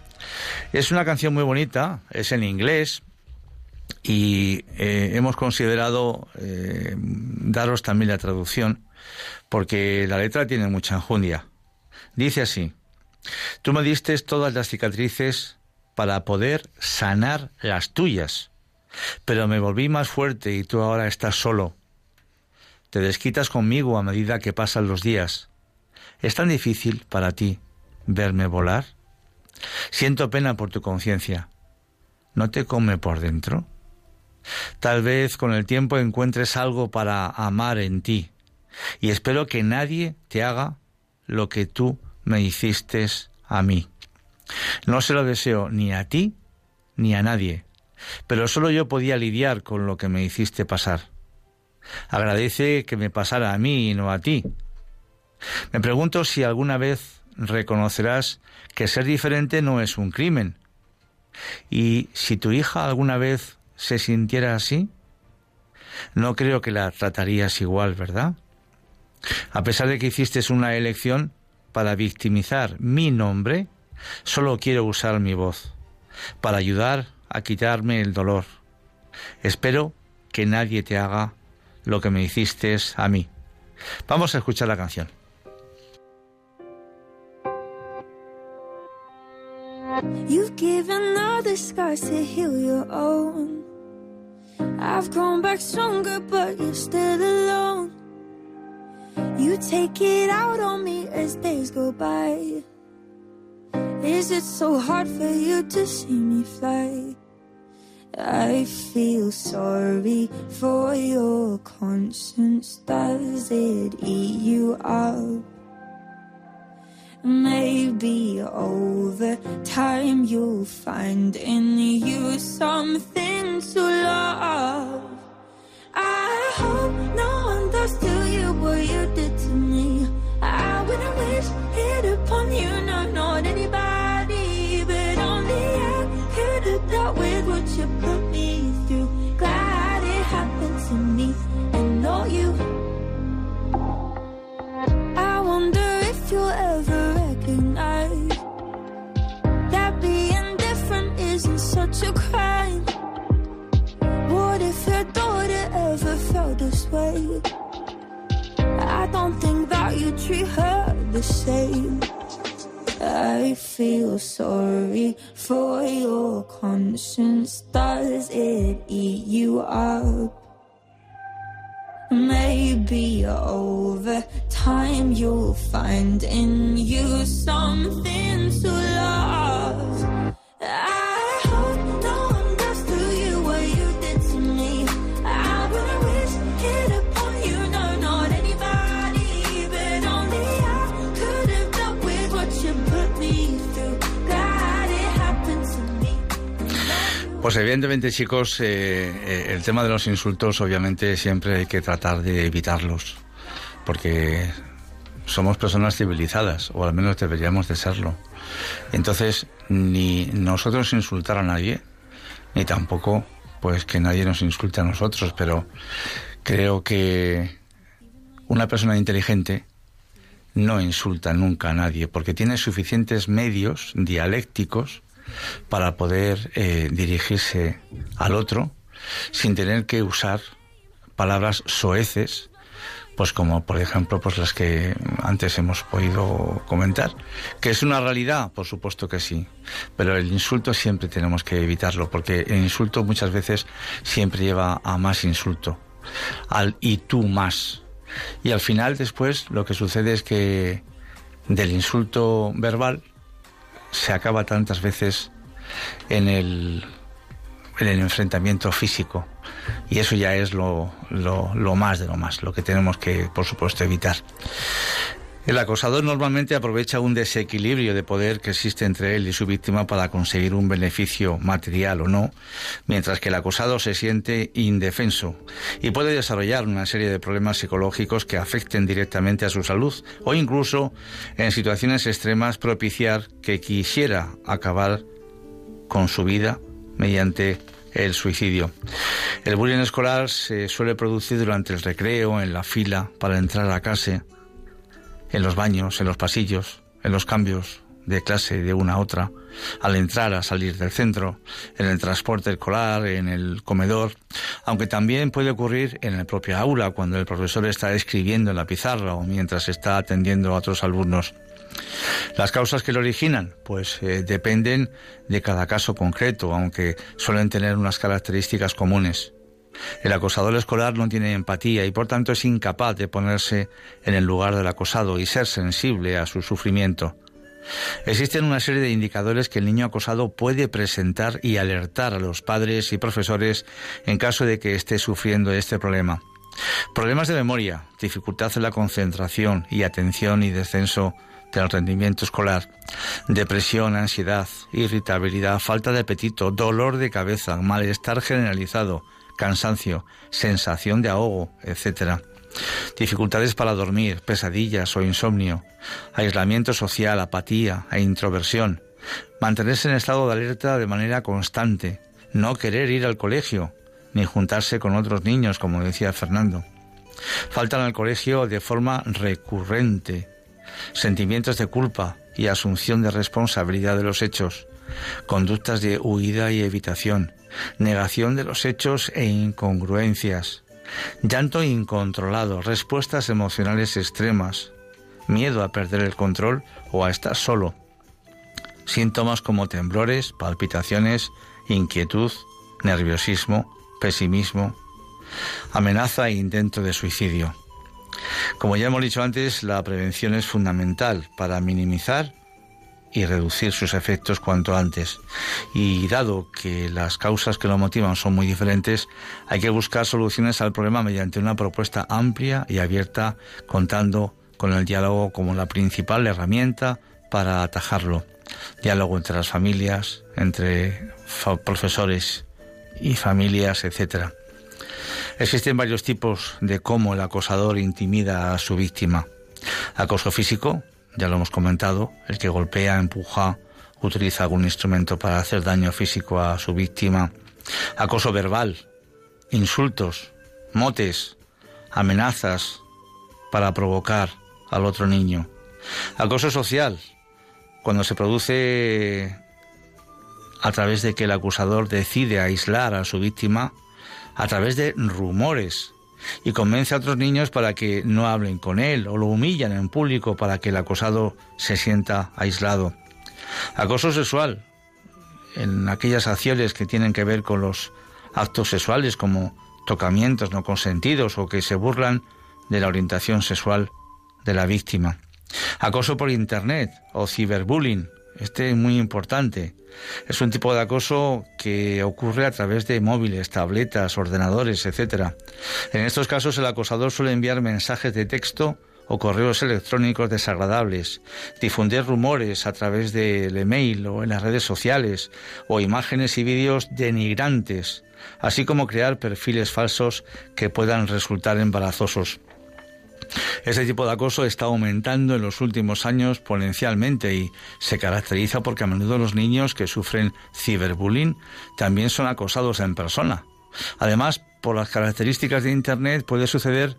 [0.72, 3.02] Es una canción muy bonita, es en inglés,
[4.02, 8.84] y eh, hemos considerado eh, daros también la traducción
[9.48, 11.46] porque la letra tiene mucha enjundia.
[12.14, 12.72] Dice así,
[13.62, 15.56] tú me diste todas las cicatrices
[15.94, 18.50] para poder sanar las tuyas,
[19.24, 21.74] pero me volví más fuerte y tú ahora estás solo.
[22.90, 25.50] Te desquitas conmigo a medida que pasan los días.
[26.22, 27.58] ¿Es tan difícil para ti
[28.06, 28.86] verme volar?
[29.90, 31.48] Siento pena por tu conciencia.
[32.34, 33.66] ¿No te come por dentro?
[34.80, 38.30] Tal vez con el tiempo encuentres algo para amar en ti.
[39.00, 40.78] Y espero que nadie te haga
[41.26, 43.06] lo que tú me hiciste
[43.46, 43.88] a mí.
[44.86, 46.36] No se lo deseo ni a ti
[46.96, 47.64] ni a nadie,
[48.26, 51.10] pero solo yo podía lidiar con lo que me hiciste pasar.
[52.08, 54.44] Agradece que me pasara a mí y no a ti.
[55.72, 58.40] Me pregunto si alguna vez reconocerás
[58.74, 60.56] que ser diferente no es un crimen.
[61.70, 64.88] Y si tu hija alguna vez se sintiera así,
[66.14, 68.34] no creo que la tratarías igual, ¿verdad?
[69.52, 71.32] A pesar de que hiciste una elección
[71.72, 73.66] para victimizar mi nombre,
[74.24, 75.72] solo quiero usar mi voz
[76.40, 78.44] para ayudar a quitarme el dolor.
[79.42, 79.92] Espero
[80.32, 81.34] que nadie te haga
[81.84, 83.28] lo que me hiciste a mí.
[84.08, 85.08] Vamos a escuchar la canción.
[94.78, 97.92] I've grown back stronger, but you're still alone.
[99.38, 102.62] You take it out on me as days go by.
[104.02, 107.16] Is it so hard for you to see me fly?
[108.16, 112.76] I feel sorry for your conscience.
[112.86, 115.55] Does it eat you up?
[117.26, 125.02] Maybe over time you'll find in you something to love.
[125.92, 130.06] I hope no one does to you what you did to me.
[130.40, 132.85] I wouldn't wish it upon you,
[151.76, 152.84] such a crime.
[154.32, 157.42] What if your daughter ever felt this way?
[159.00, 162.00] I don't think that you treat her the same.
[163.00, 167.60] I feel sorry for your conscience.
[167.72, 170.32] Does it eat you up?
[172.10, 179.95] Maybe over time you'll find in you something to love.
[197.46, 202.20] Pues evidentemente, chicos, eh, eh, el tema de los insultos, obviamente, siempre hay que tratar
[202.20, 203.18] de evitarlos,
[203.84, 204.50] porque
[205.26, 208.16] somos personas civilizadas, o al menos deberíamos de serlo.
[208.90, 211.82] Entonces, ni nosotros insultar a nadie,
[212.56, 213.24] ni tampoco,
[213.60, 215.68] pues, que nadie nos insulte a nosotros, pero
[216.42, 217.60] creo que
[218.48, 219.64] una persona inteligente
[220.54, 225.04] no insulta nunca a nadie, porque tiene suficientes medios dialécticos
[225.68, 227.80] para poder eh, dirigirse
[228.16, 228.70] al otro
[229.30, 230.40] sin tener que usar
[231.16, 232.50] palabras soeces,
[233.16, 237.14] pues como por ejemplo pues las que antes hemos podido comentar.
[237.60, 238.52] ¿Que es una realidad?
[238.52, 239.46] Por supuesto que sí.
[239.96, 243.66] Pero el insulto siempre tenemos que evitarlo, porque el insulto muchas veces
[244.02, 245.78] siempre lleva a más insulto.
[246.48, 247.82] Al y tú más.
[248.44, 250.84] Y al final después lo que sucede es que
[251.48, 253.02] del insulto verbal
[253.96, 255.30] se acaba tantas veces
[256.08, 256.84] en el,
[257.78, 259.26] en el enfrentamiento físico.
[259.88, 263.28] Y eso ya es lo, lo, lo más de lo más, lo que tenemos que,
[263.34, 264.16] por supuesto, evitar.
[265.46, 269.86] El acosador normalmente aprovecha un desequilibrio de poder que existe entre él y su víctima
[269.86, 272.32] para conseguir un beneficio material o no,
[272.86, 275.36] mientras que el acosado se siente indefenso
[275.80, 279.94] y puede desarrollar una serie de problemas psicológicos que afecten directamente a su salud
[280.24, 280.92] o incluso
[281.36, 285.04] en situaciones extremas propiciar que quisiera acabar
[285.86, 286.58] con su vida
[286.96, 287.58] mediante
[287.94, 288.72] el suicidio.
[289.44, 293.80] El bullying escolar se suele producir durante el recreo, en la fila para entrar a
[293.80, 294.22] clase,
[295.30, 299.30] en los baños, en los pasillos, en los cambios de clase de una a otra,
[299.80, 301.40] al entrar, a salir del centro,
[301.76, 304.12] en el transporte escolar, en el comedor,
[304.64, 308.66] aunque también puede ocurrir en el propio aula, cuando el profesor está escribiendo en la
[308.66, 311.34] pizarra o mientras está atendiendo a otros alumnos.
[312.38, 314.90] Las causas que lo originan, pues eh, dependen
[315.28, 319.32] de cada caso concreto, aunque suelen tener unas características comunes.
[320.02, 323.68] El acosador escolar no tiene empatía y por tanto es incapaz de ponerse
[324.04, 327.16] en el lugar del acosado y ser sensible a su sufrimiento.
[328.04, 332.42] Existen una serie de indicadores que el niño acosado puede presentar y alertar a los
[332.42, 333.66] padres y profesores
[334.06, 336.22] en caso de que esté sufriendo este problema.
[336.94, 341.14] Problemas de memoria, dificultad en la concentración y atención y descenso
[341.52, 342.70] del rendimiento escolar,
[343.28, 349.04] depresión, ansiedad, irritabilidad, falta de apetito, dolor de cabeza, malestar generalizado,
[349.36, 352.20] cansancio, sensación de ahogo, etc.
[352.98, 355.62] Dificultades para dormir, pesadillas o insomnio,
[356.14, 358.82] aislamiento social, apatía e introversión,
[359.40, 362.00] mantenerse en estado de alerta de manera constante,
[362.32, 363.72] no querer ir al colegio,
[364.14, 366.64] ni juntarse con otros niños, como decía Fernando.
[367.50, 370.28] Faltan al colegio de forma recurrente,
[370.92, 374.66] sentimientos de culpa y asunción de responsabilidad de los hechos,
[375.26, 377.32] conductas de huida y evitación,
[377.78, 380.62] negación de los hechos e incongruencias,
[381.22, 384.72] llanto incontrolado, respuestas emocionales extremas,
[385.26, 387.74] miedo a perder el control o a estar solo,
[388.84, 391.30] síntomas como temblores, palpitaciones,
[391.68, 392.32] inquietud,
[392.84, 394.76] nerviosismo, pesimismo,
[395.72, 397.54] amenaza e intento de suicidio.
[398.58, 402.34] Como ya hemos dicho antes, la prevención es fundamental para minimizar
[403.16, 405.20] y reducir sus efectos cuanto antes.
[405.74, 409.08] Y dado que las causas que lo motivan son muy diferentes,
[409.48, 414.84] hay que buscar soluciones al problema mediante una propuesta amplia y abierta, contando con el
[414.84, 417.00] diálogo como la principal herramienta
[417.30, 418.26] para atajarlo.
[418.82, 421.10] Diálogo entre las familias, entre
[421.64, 422.44] profesores
[423.00, 424.34] y familias, etcétera.
[425.38, 429.26] Existen varios tipos de cómo el acosador intimida a su víctima.
[429.94, 430.82] Acoso físico,
[431.16, 433.58] ya lo hemos comentado, el que golpea, empuja,
[434.02, 437.32] utiliza algún instrumento para hacer daño físico a su víctima.
[437.96, 438.76] Acoso verbal,
[439.50, 440.32] insultos,
[440.72, 441.36] motes,
[441.90, 442.80] amenazas
[443.50, 444.30] para provocar
[444.70, 445.48] al otro niño.
[446.16, 446.98] Acoso social,
[447.82, 449.36] cuando se produce
[450.62, 453.72] a través de que el acusador decide aislar a su víctima
[454.34, 455.92] a través de rumores
[456.44, 459.88] y convence a otros niños para que no hablen con él o lo humillan en
[459.88, 462.94] público para que el acosado se sienta aislado.
[463.74, 464.64] Acoso sexual,
[465.54, 467.92] en aquellas acciones que tienen que ver con los
[468.34, 469.56] actos sexuales como
[469.86, 472.22] tocamientos no consentidos o que se burlan
[472.68, 473.90] de la orientación sexual
[474.44, 475.18] de la víctima.
[475.78, 478.08] Acoso por Internet o ciberbullying,
[478.40, 479.74] este es muy importante.
[480.28, 485.32] Es un tipo de acoso que ocurre a través de móviles, tabletas, ordenadores, etc.
[485.92, 488.78] En estos casos el acosador suele enviar mensajes de texto
[489.08, 491.20] o correos electrónicos desagradables,
[491.60, 495.30] difundir rumores a través del email o en las redes sociales,
[495.68, 498.04] o imágenes y vídeos denigrantes,
[498.40, 500.24] así como crear perfiles falsos
[500.56, 502.40] que puedan resultar embarazosos.
[503.64, 508.84] Este tipo de acoso está aumentando en los últimos años exponencialmente y se caracteriza porque
[508.84, 511.36] a menudo los niños que sufren ciberbullying
[511.76, 513.44] también son acosados en persona.
[513.98, 516.96] Además, por las características de Internet puede suceder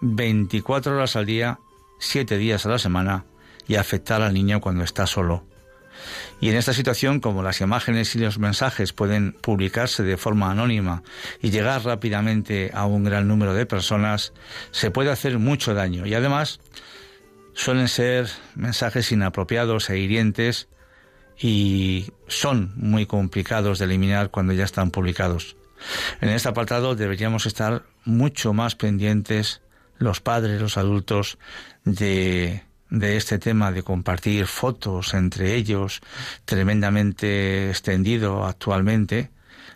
[0.00, 1.58] 24 horas al día,
[1.98, 3.24] 7 días a la semana
[3.68, 5.44] y afectar al niño cuando está solo.
[6.40, 11.02] Y en esta situación, como las imágenes y los mensajes pueden publicarse de forma anónima
[11.40, 14.32] y llegar rápidamente a un gran número de personas,
[14.70, 16.06] se puede hacer mucho daño.
[16.06, 16.60] Y además,
[17.54, 20.68] suelen ser mensajes inapropiados e hirientes
[21.38, 25.56] y son muy complicados de eliminar cuando ya están publicados.
[26.20, 29.62] En este apartado deberíamos estar mucho más pendientes
[29.98, 31.38] los padres, los adultos,
[31.84, 32.62] de
[32.92, 36.02] de este tema de compartir fotos entre ellos,
[36.44, 39.30] tremendamente extendido actualmente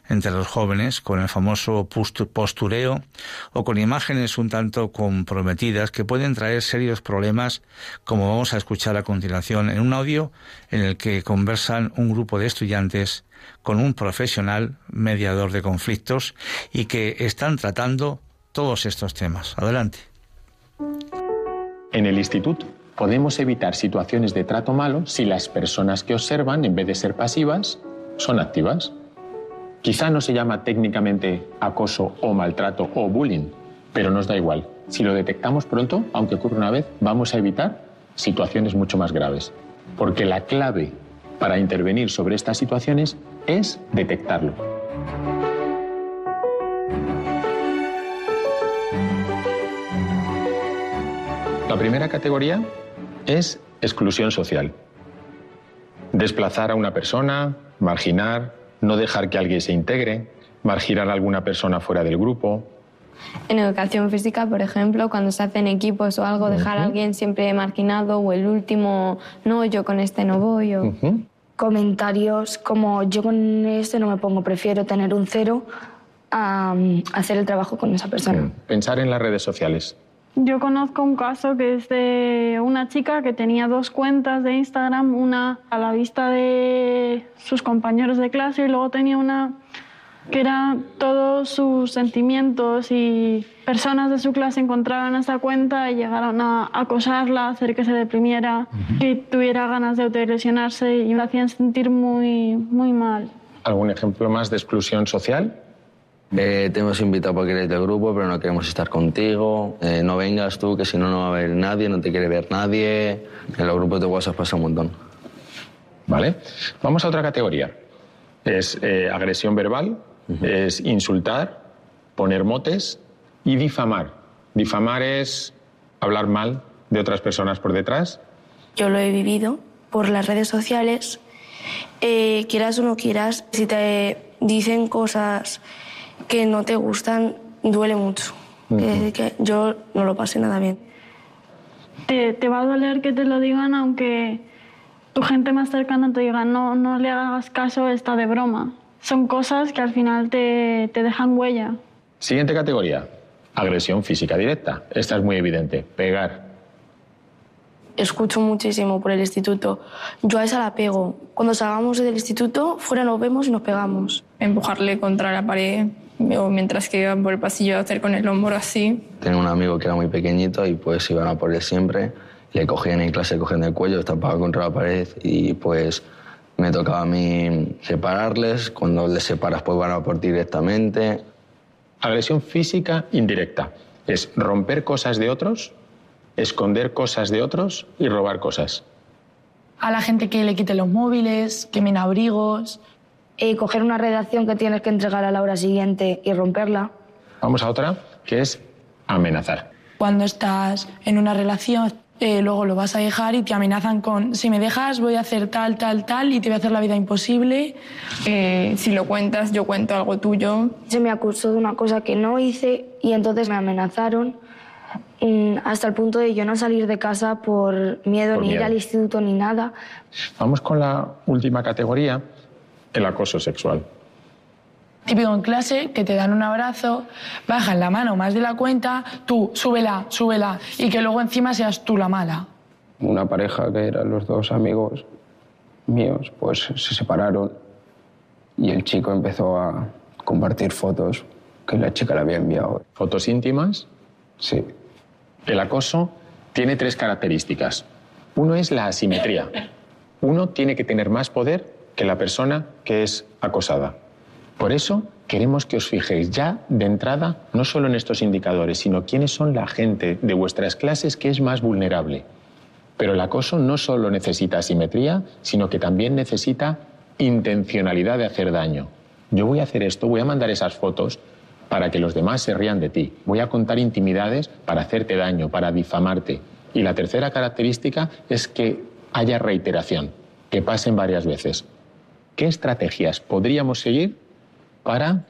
[0.09, 3.03] entre los jóvenes, con el famoso postureo
[3.55, 7.63] o con imágenes un tanto comprometidas que pueden traer serios problemas,
[8.05, 10.31] como vamos a escuchar a continuación en un audio
[10.71, 13.25] en el que conversan un grupo de estudiantes
[13.63, 16.35] con un profesional mediador de conflictos
[16.71, 18.21] y que están tratando
[18.53, 19.55] todos estos temas.
[19.57, 19.99] Adelante.
[21.93, 26.75] En el instituto podemos evitar situaciones de trato malo si las personas que observan, en
[26.75, 27.79] vez de ser pasivas,
[28.17, 28.93] son activas.
[29.83, 33.51] Quizá no se llama técnicamente acoso o maltrato o bullying,
[33.93, 34.67] pero nos da igual.
[34.89, 37.85] Si lo detectamos pronto, aunque ocurra una vez, vamos a evitar
[38.15, 39.53] situaciones mucho más graves.
[39.97, 40.93] Porque la clave
[41.39, 43.17] para intervenir sobre estas situaciones
[43.47, 44.55] es detectarlo.
[51.69, 52.63] La primera categoría
[53.27, 54.73] es exclusión social.
[56.13, 60.31] Desplazar a una persona, marginar, no dejar que alguien se integre,
[60.63, 62.65] marginar a alguna persona fuera del grupo.
[63.49, 67.53] En educación física, por ejemplo, cuando se hacen equipos o algo, dejar a alguien siempre
[67.55, 70.75] marginado o el último, no, yo con este no voy.
[70.75, 70.95] O...
[71.57, 75.65] Comentarios como yo con este no me pongo, prefiero tener un cero
[76.31, 78.51] a um, hacer el trabajo con esa persona.
[78.67, 79.97] Pensar en las redes sociales.
[80.39, 85.15] Yo conozco un caso que es de una chica que tenía dos cuentas de Instagram,
[85.15, 89.55] una a la vista de sus compañeros de clase y luego tenía una
[90.31, 96.41] que era todos sus sentimientos y personas de su clase encontraron esa cuenta y llegaron
[96.43, 98.67] a acosarla, hacer que se deprimiera,
[99.01, 103.31] que tuviera ganas de autolesionarse y la hacían sentir muy, muy mal.
[103.65, 105.63] ¿Algún ejemplo más de exclusión social?
[106.37, 109.79] Eh, te hemos invitado porque eres del grupo, pero no queremos estar contigo.
[109.81, 112.29] Eh, no vengas tú, que si no, no va a haber nadie, no te quiere
[112.29, 113.27] ver nadie.
[113.57, 114.91] En los grupos de WhatsApp pasa un montón.
[116.07, 116.37] Vale.
[116.83, 117.77] Vamos a otra categoría.
[118.45, 119.99] Es eh, agresión verbal,
[120.43, 121.63] es insultar,
[122.15, 123.01] poner motes
[123.45, 124.15] y difamar.
[124.55, 125.53] Difamar es
[126.01, 128.21] hablar mal de otras personas por detrás.
[128.77, 129.59] Yo lo he vivido
[129.91, 131.19] por las redes sociales.
[132.01, 135.61] Eh, quieras o no quieras, si te dicen cosas
[136.29, 138.35] que no te gustan, duele mucho.
[138.71, 140.79] Es decir, que yo no lo pasé nada bien.
[142.07, 144.41] Te, te va a doler que te lo digan aunque
[145.13, 148.75] tu gente más cercana te diga no, no le hagas caso, está de broma.
[149.01, 151.77] Son cosas que al final te, te dejan huella.
[152.19, 153.09] Siguiente categoría,
[153.55, 154.83] agresión física directa.
[154.91, 156.46] Esta es muy evidente, pegar.
[157.97, 159.81] Escucho muchísimo por el instituto.
[160.23, 161.17] Yo a esa la pego.
[161.35, 164.25] Cuando salgamos del instituto, fuera nos vemos y nos pegamos.
[164.39, 165.87] empujarle contra la pared
[166.19, 169.03] o mientras que iba por el pasillo hacer con el hombro así.
[169.21, 172.13] Tenía un amigo que era muy pequeñito y pues iban a por él siempre.
[172.53, 176.03] Le cogían en clase, cogían el cuello, estampaba contra la pared y pues
[176.57, 178.71] me tocaba a mí separarles.
[178.71, 181.23] Cuando les separas pues van a por ti directamente.
[182.01, 183.73] Agresión física indirecta.
[184.07, 185.73] Es romper cosas de otros,
[186.37, 188.85] esconder cosas de otros y robar cosas.
[189.79, 192.81] A la gente que le quite los móviles, quemen abrigos.
[193.39, 196.91] Eh, coger una redacción que tienes que entregar a la hora siguiente y romperla.
[197.43, 198.61] Vamos a otra, que es
[199.07, 199.73] amenazar.
[199.99, 204.35] Cuando estás en una relación, eh, luego lo vas a dejar y te amenazan con
[204.35, 206.81] si me dejas voy a hacer tal, tal, tal y te voy a hacer la
[206.81, 207.77] vida imposible.
[208.25, 210.71] Eh, si lo cuentas, yo cuento algo tuyo.
[210.89, 214.37] Se me acusó de una cosa que no hice y entonces me amenazaron
[215.65, 218.67] hasta el punto de yo no salir de casa por miedo Por ni ir miedo.
[218.67, 219.73] al instituto ni nada.
[220.39, 222.21] Vamos con la última categoría,
[222.93, 223.83] el acoso sexual.
[225.07, 227.05] Típico en clase que te dan un abrazo,
[227.47, 231.85] bajan la mano más de la cuenta, tú súbela, súbela y que luego encima seas
[231.85, 232.47] tú la mala.
[232.99, 235.05] Una pareja que eran los dos amigos
[235.87, 237.53] míos, pues se separaron
[238.59, 239.87] y el chico empezó a
[240.25, 241.25] compartir fotos
[241.69, 242.83] que la chica le había enviado.
[242.95, 243.87] ¿Fotos íntimas?
[244.39, 244.65] Sí.
[245.47, 246.11] El acoso
[246.53, 247.85] tiene tres características.
[248.35, 249.49] Uno es la asimetría.
[250.21, 253.97] Uno tiene que tener más poder que la persona que es acosada.
[254.59, 259.07] Por eso queremos que os fijéis ya de entrada no solo en estos indicadores, sino
[259.07, 262.25] quiénes son la gente de vuestras clases que es más vulnerable.
[262.97, 266.79] Pero el acoso no solo necesita asimetría, sino que también necesita
[267.19, 268.89] intencionalidad de hacer daño.
[269.31, 271.19] Yo voy a hacer esto, voy a mandar esas fotos
[271.69, 273.13] para que los demás se rían de ti.
[273.25, 276.41] Voy a contar intimidades para hacerte daño, para difamarte.
[276.75, 280.11] Y la tercera característica es que haya reiteración,
[280.51, 281.65] que pasen varias veces.
[282.37, 284.17] ¿Qué estrategias podríamos seguir
[284.83, 285.25] para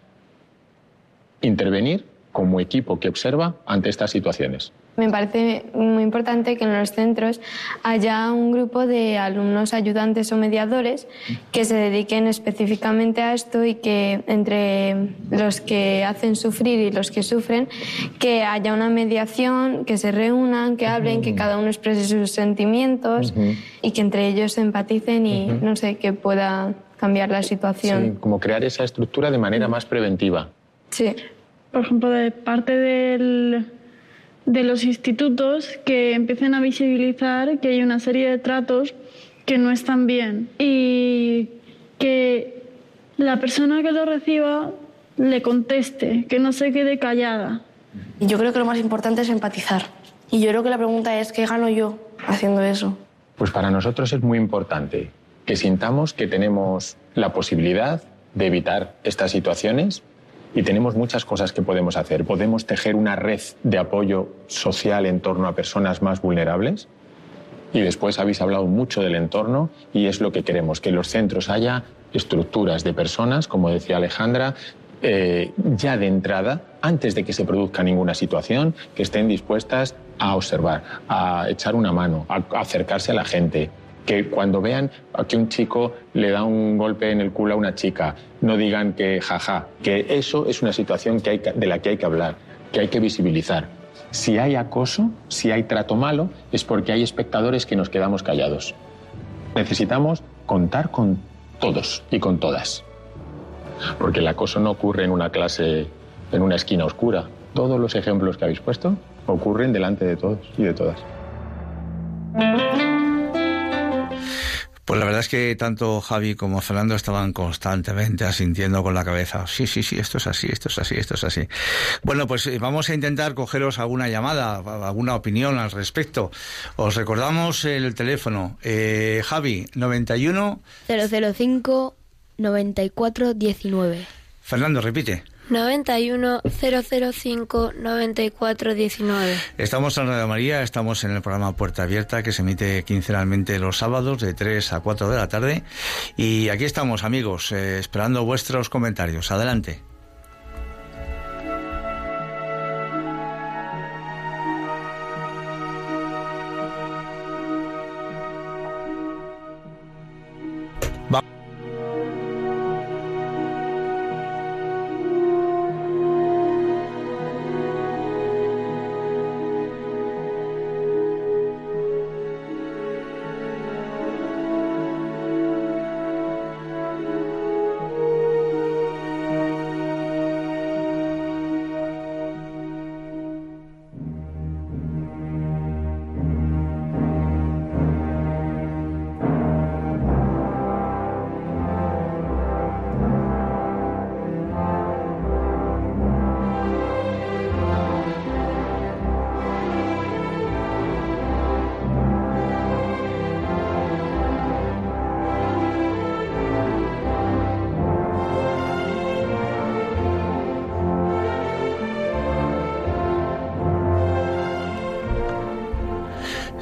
[1.41, 4.72] intervenir como equipo que observa ante estas situaciones?
[4.97, 7.40] Me parece muy importante que en los centros
[7.82, 11.07] haya un grupo de alumnos ayudantes o mediadores
[11.53, 14.97] que se dediquen específicamente a esto y que entre
[15.30, 17.68] los que hacen sufrir y los que sufren,
[18.18, 23.34] que haya una mediación, que se reúnan, que hablen, que cada uno exprese sus sentimientos
[23.82, 28.12] y que entre ellos se empaticen y no sé, que pueda cambiar la situación.
[28.14, 30.49] Sí, como crear esa estructura de manera más preventiva.
[30.88, 31.14] Sí.
[31.70, 33.66] Por ejemplo, de parte del-
[34.47, 38.94] de los institutos que empiecen a visibilizar que hay una serie de tratos
[39.44, 41.49] que no están bien y
[41.99, 42.62] que
[43.16, 44.70] la persona que lo reciba
[45.16, 47.62] le conteste, que no se quede callada.
[48.20, 49.84] Y yo creo que lo más importante es empatizar.
[50.30, 52.97] Y yo creo que la pregunta es, ¿qué gano yo haciendo eso?
[53.36, 55.11] Pues para nosotros es muy importante
[55.44, 58.03] que sintamos que tenemos la posibilidad
[58.34, 60.03] de evitar estas situaciones
[60.55, 62.24] y tenemos muchas cosas que podemos hacer.
[62.24, 66.88] Podemos tejer una red de apoyo social en torno a personas más vulnerables
[67.72, 71.09] y después habéis hablado mucho del entorno y es lo que queremos, que en los
[71.09, 74.55] centros haya estructuras de personas, como decía Alejandra,
[75.03, 80.34] eh, ya de entrada, antes de que se produzca ninguna situación, que estén dispuestas a
[80.34, 83.70] observar, a echar una mano, a acercarse a la gente,
[84.07, 87.57] que cuando vean a que un chico le da un golpe en el culo a
[87.57, 91.81] una chica, no digan que jaja, que eso es una situación que hay de la
[91.81, 92.37] que hay que hablar,
[92.73, 93.69] que hay que visibilizar.
[94.13, 98.75] Si hay acoso, si hay trato malo, es porque hay espectadores que nos quedamos callados.
[99.55, 101.19] Necesitamos contar con
[101.59, 102.85] todos y con todas.
[103.99, 105.89] Porque el acoso no ocurre en una clase,
[106.33, 107.25] en una esquina oscura.
[107.53, 108.97] Todos los ejemplos que habéis puesto
[109.27, 110.99] ocurren delante de todos y de todas.
[114.87, 119.45] Pues la verdad es que tanto Javi como Fernando estaban constantemente asintiendo con la cabeza.
[119.49, 121.49] Sí, sí, sí, esto es así, esto es así, esto es así.
[122.05, 126.30] Bueno, pues eh, vamos a intentar cogeros alguna llamada, alguna opinión al respecto.
[126.76, 128.59] Os recordamos el teléfono.
[128.62, 131.97] Eh, Javi, 91 005
[132.39, 134.07] 94 19.
[134.41, 135.24] Fernando, repite.
[135.49, 139.36] 91 005 94 19.
[139.59, 143.78] Estamos en Radio María, estamos en el programa Puerta Abierta que se emite quincenalmente los
[143.78, 145.62] sábados de 3 a 4 de la tarde.
[146.16, 149.30] Y aquí estamos, amigos, eh, esperando vuestros comentarios.
[149.30, 149.80] Adelante.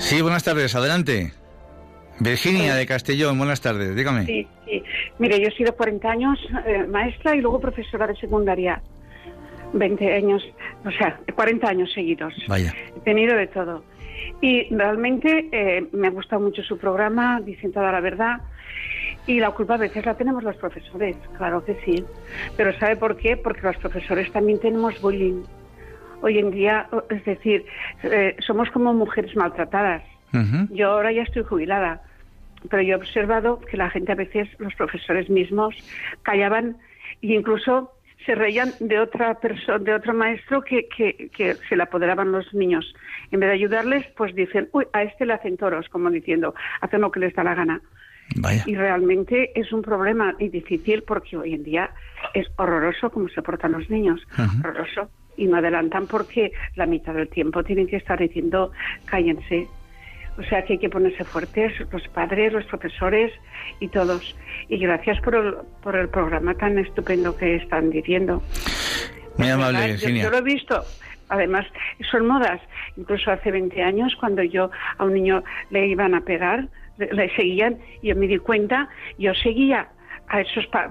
[0.04, 1.32] Sí, buenas tardes, adelante.
[2.20, 4.26] Virginia de Castellón, buenas tardes, dígame.
[4.26, 4.82] Sí, sí.
[5.18, 8.82] Mire, yo he sido 40 años eh, maestra y luego profesora de secundaria.
[9.72, 10.44] 20 años,
[10.84, 12.34] o sea, 40 años seguidos.
[12.46, 12.74] Vaya.
[12.94, 13.82] He tenido de todo.
[14.42, 18.42] Y realmente eh, me ha gustado mucho su programa, dicen toda la verdad.
[19.26, 22.04] Y la culpa a veces la tenemos los profesores, claro que sí.
[22.58, 23.38] Pero ¿sabe por qué?
[23.38, 25.44] Porque los profesores también tenemos bullying.
[26.24, 27.66] Hoy en día, es decir,
[28.02, 30.02] eh, somos como mujeres maltratadas.
[30.70, 32.00] Yo ahora ya estoy jubilada,
[32.70, 35.74] pero yo he observado que la gente a veces, los profesores mismos,
[36.22, 36.78] callaban
[37.20, 37.92] e incluso
[38.24, 42.54] se reían de otra persona, de otro maestro que, que, que se le apoderaban los
[42.54, 42.94] niños.
[43.30, 47.02] En vez de ayudarles, pues dicen, uy, a este le hacen toros, como diciendo, hacen
[47.02, 47.82] lo que les da la gana.
[48.64, 51.90] Y realmente es un problema y difícil porque hoy en día
[52.32, 54.26] es horroroso cómo se portan los niños,
[54.64, 55.10] horroroso.
[55.36, 58.70] Y no adelantan porque la mitad del tiempo tienen que estar diciendo
[59.06, 59.66] cállense.
[60.36, 63.32] O sea que hay que ponerse fuertes, los padres, los profesores
[63.80, 64.34] y todos.
[64.68, 68.42] Y gracias por el, por el programa tan estupendo que están diciendo.
[69.38, 69.86] Muy amable, ¿verdad?
[69.88, 70.24] Yo- Virginia.
[70.24, 70.82] Yo, lo he visto.
[71.28, 71.66] Además,
[72.10, 72.60] son modas.
[72.96, 76.66] Incluso hace 20 años, cuando yo a un niño le iban a pegar,
[76.98, 79.88] le, le seguían, y yo me di cuenta, yo seguía
[80.28, 80.66] a esos.
[80.66, 80.90] pa-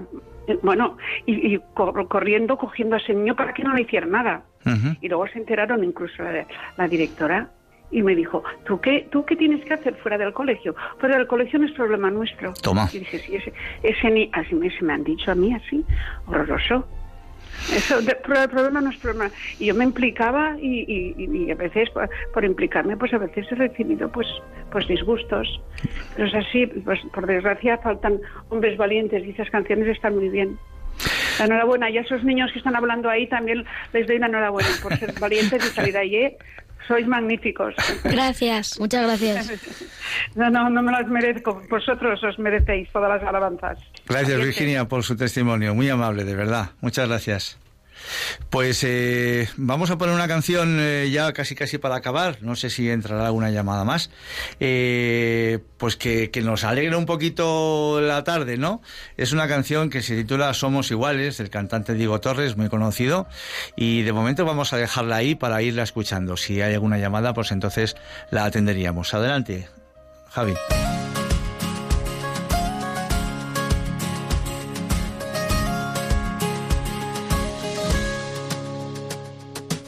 [0.62, 4.42] bueno, y, y cor- corriendo, cogiendo a ese niño para que no le hiciera nada.
[5.00, 6.46] Y luego se enteraron incluso la,
[6.78, 7.50] la directora
[7.90, 10.74] y me dijo, ¿tú qué, ¿tú qué tienes que hacer fuera del colegio?
[10.98, 12.54] Fuera del colegio no es problema nuestro.
[12.62, 12.88] Toma.
[12.92, 15.84] Y dije, sí, ese, ese así me, se me han dicho a mí así,
[16.26, 16.86] horroroso.
[17.72, 19.30] Eso, de- el problema no es problema.
[19.58, 23.54] Y yo me implicaba y, y- a veces, por, por implicarme, pues a veces he
[23.54, 24.26] recibido pues,
[24.70, 25.60] pues disgustos.
[26.16, 30.58] Pero es así, pues por desgracia faltan hombres valientes y esas canciones están muy bien.
[31.38, 31.90] La enhorabuena.
[31.90, 35.12] Y a esos niños que están hablando ahí también les doy la enhorabuena por ser
[35.18, 36.16] valientes y salir de allí.
[36.16, 36.36] ¿eh?
[36.86, 37.74] Sois magníficos.
[38.04, 38.78] Gracias.
[38.78, 39.90] Muchas gracias.
[40.36, 41.60] No, no, no me las merezco.
[41.70, 43.78] Vosotros os merecéis todas las alabanzas.
[44.06, 45.74] Gracias, Virginia, por su testimonio.
[45.74, 46.70] Muy amable, de verdad.
[46.80, 47.58] Muchas gracias.
[48.50, 52.38] Pues eh, vamos a poner una canción eh, ya casi casi para acabar.
[52.42, 54.10] No sé si entrará alguna llamada más.
[54.60, 58.82] Eh, pues que, que nos alegre un poquito la tarde, ¿no?
[59.16, 63.26] Es una canción que se titula Somos Iguales, del cantante Diego Torres, muy conocido.
[63.76, 66.36] Y de momento vamos a dejarla ahí para irla escuchando.
[66.36, 67.96] Si hay alguna llamada, pues entonces
[68.30, 69.14] la atenderíamos.
[69.14, 69.68] Adelante,
[70.30, 70.54] Javi.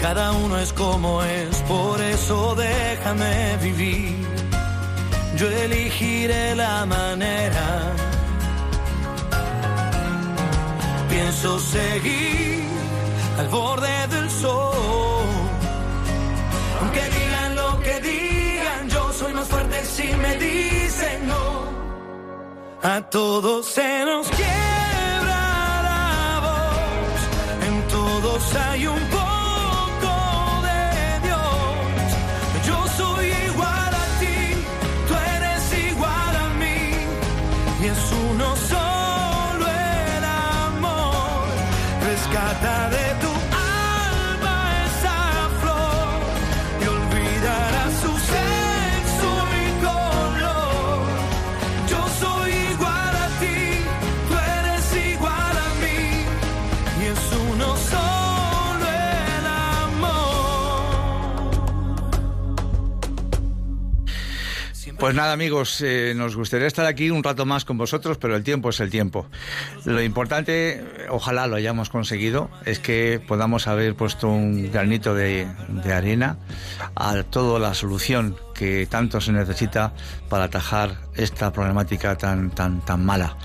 [0.00, 4.26] Cada uno es como es, por eso déjame vivir.
[5.36, 7.92] Yo elegiré la manera.
[11.08, 12.64] Pienso seguir
[13.38, 15.26] al borde del sol.
[16.80, 21.66] Aunque digan lo que digan, yo soy más fuerte si me dicen no.
[22.82, 24.55] A todos se nos quiebra
[65.06, 68.42] Pues nada, amigos, eh, nos gustaría estar aquí un rato más con vosotros, pero el
[68.42, 69.28] tiempo es el tiempo.
[69.84, 75.92] Lo importante, ojalá lo hayamos conseguido, es que podamos haber puesto un granito de, de
[75.92, 76.38] arena
[76.96, 79.92] a toda la solución que tanto se necesita
[80.28, 83.36] para atajar esta problemática tan, tan, tan mala.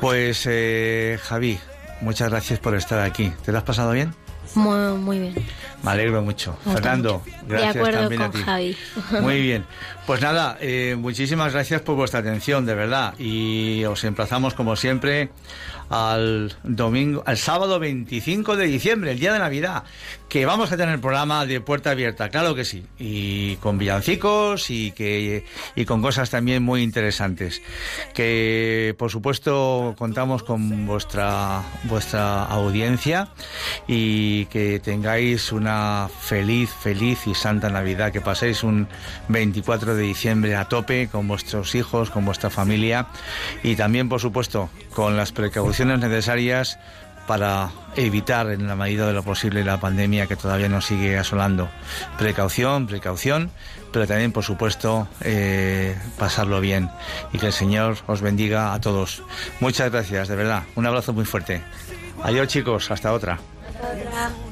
[0.00, 1.60] Pues, eh, Javi,
[2.00, 3.32] muchas gracias por estar aquí.
[3.44, 4.16] ¿Te lo has pasado bien?
[4.54, 5.34] Muy, muy bien.
[5.82, 6.56] Me alegro mucho.
[6.64, 8.42] Fernando, gracias de acuerdo también con a ti.
[8.44, 8.76] Javi.
[9.20, 9.64] Muy bien.
[10.06, 13.14] Pues nada, eh, muchísimas gracias por vuestra atención, de verdad.
[13.18, 15.30] Y os emplazamos, como siempre,
[15.92, 19.84] al domingo, al sábado 25 de diciembre, el día de Navidad,
[20.30, 22.86] que vamos a tener programa de puerta abierta, claro que sí.
[22.98, 25.44] Y con villancicos y que
[25.76, 27.60] y con cosas también muy interesantes.
[28.14, 33.28] Que por supuesto contamos con vuestra vuestra audiencia
[33.86, 38.88] y que tengáis una feliz, feliz y santa Navidad, que paséis un
[39.28, 43.08] 24 de diciembre a tope con vuestros hijos, con vuestra familia
[43.62, 46.78] y también, por supuesto, con las precauciones necesarias
[47.26, 51.68] para evitar en la medida de lo posible la pandemia que todavía nos sigue asolando.
[52.18, 53.50] Precaución, precaución,
[53.92, 56.90] pero también, por supuesto, eh, pasarlo bien
[57.32, 59.22] y que el Señor os bendiga a todos.
[59.60, 60.64] Muchas gracias, de verdad.
[60.74, 61.62] Un abrazo muy fuerte.
[62.22, 63.38] Adiós chicos, hasta otra.
[63.72, 64.51] Y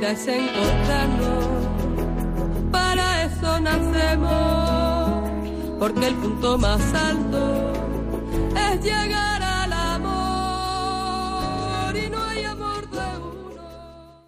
[0.00, 0.26] Vida es
[2.72, 5.30] para eso nacemos,
[5.78, 7.72] porque el punto más alto
[8.56, 9.29] es llegar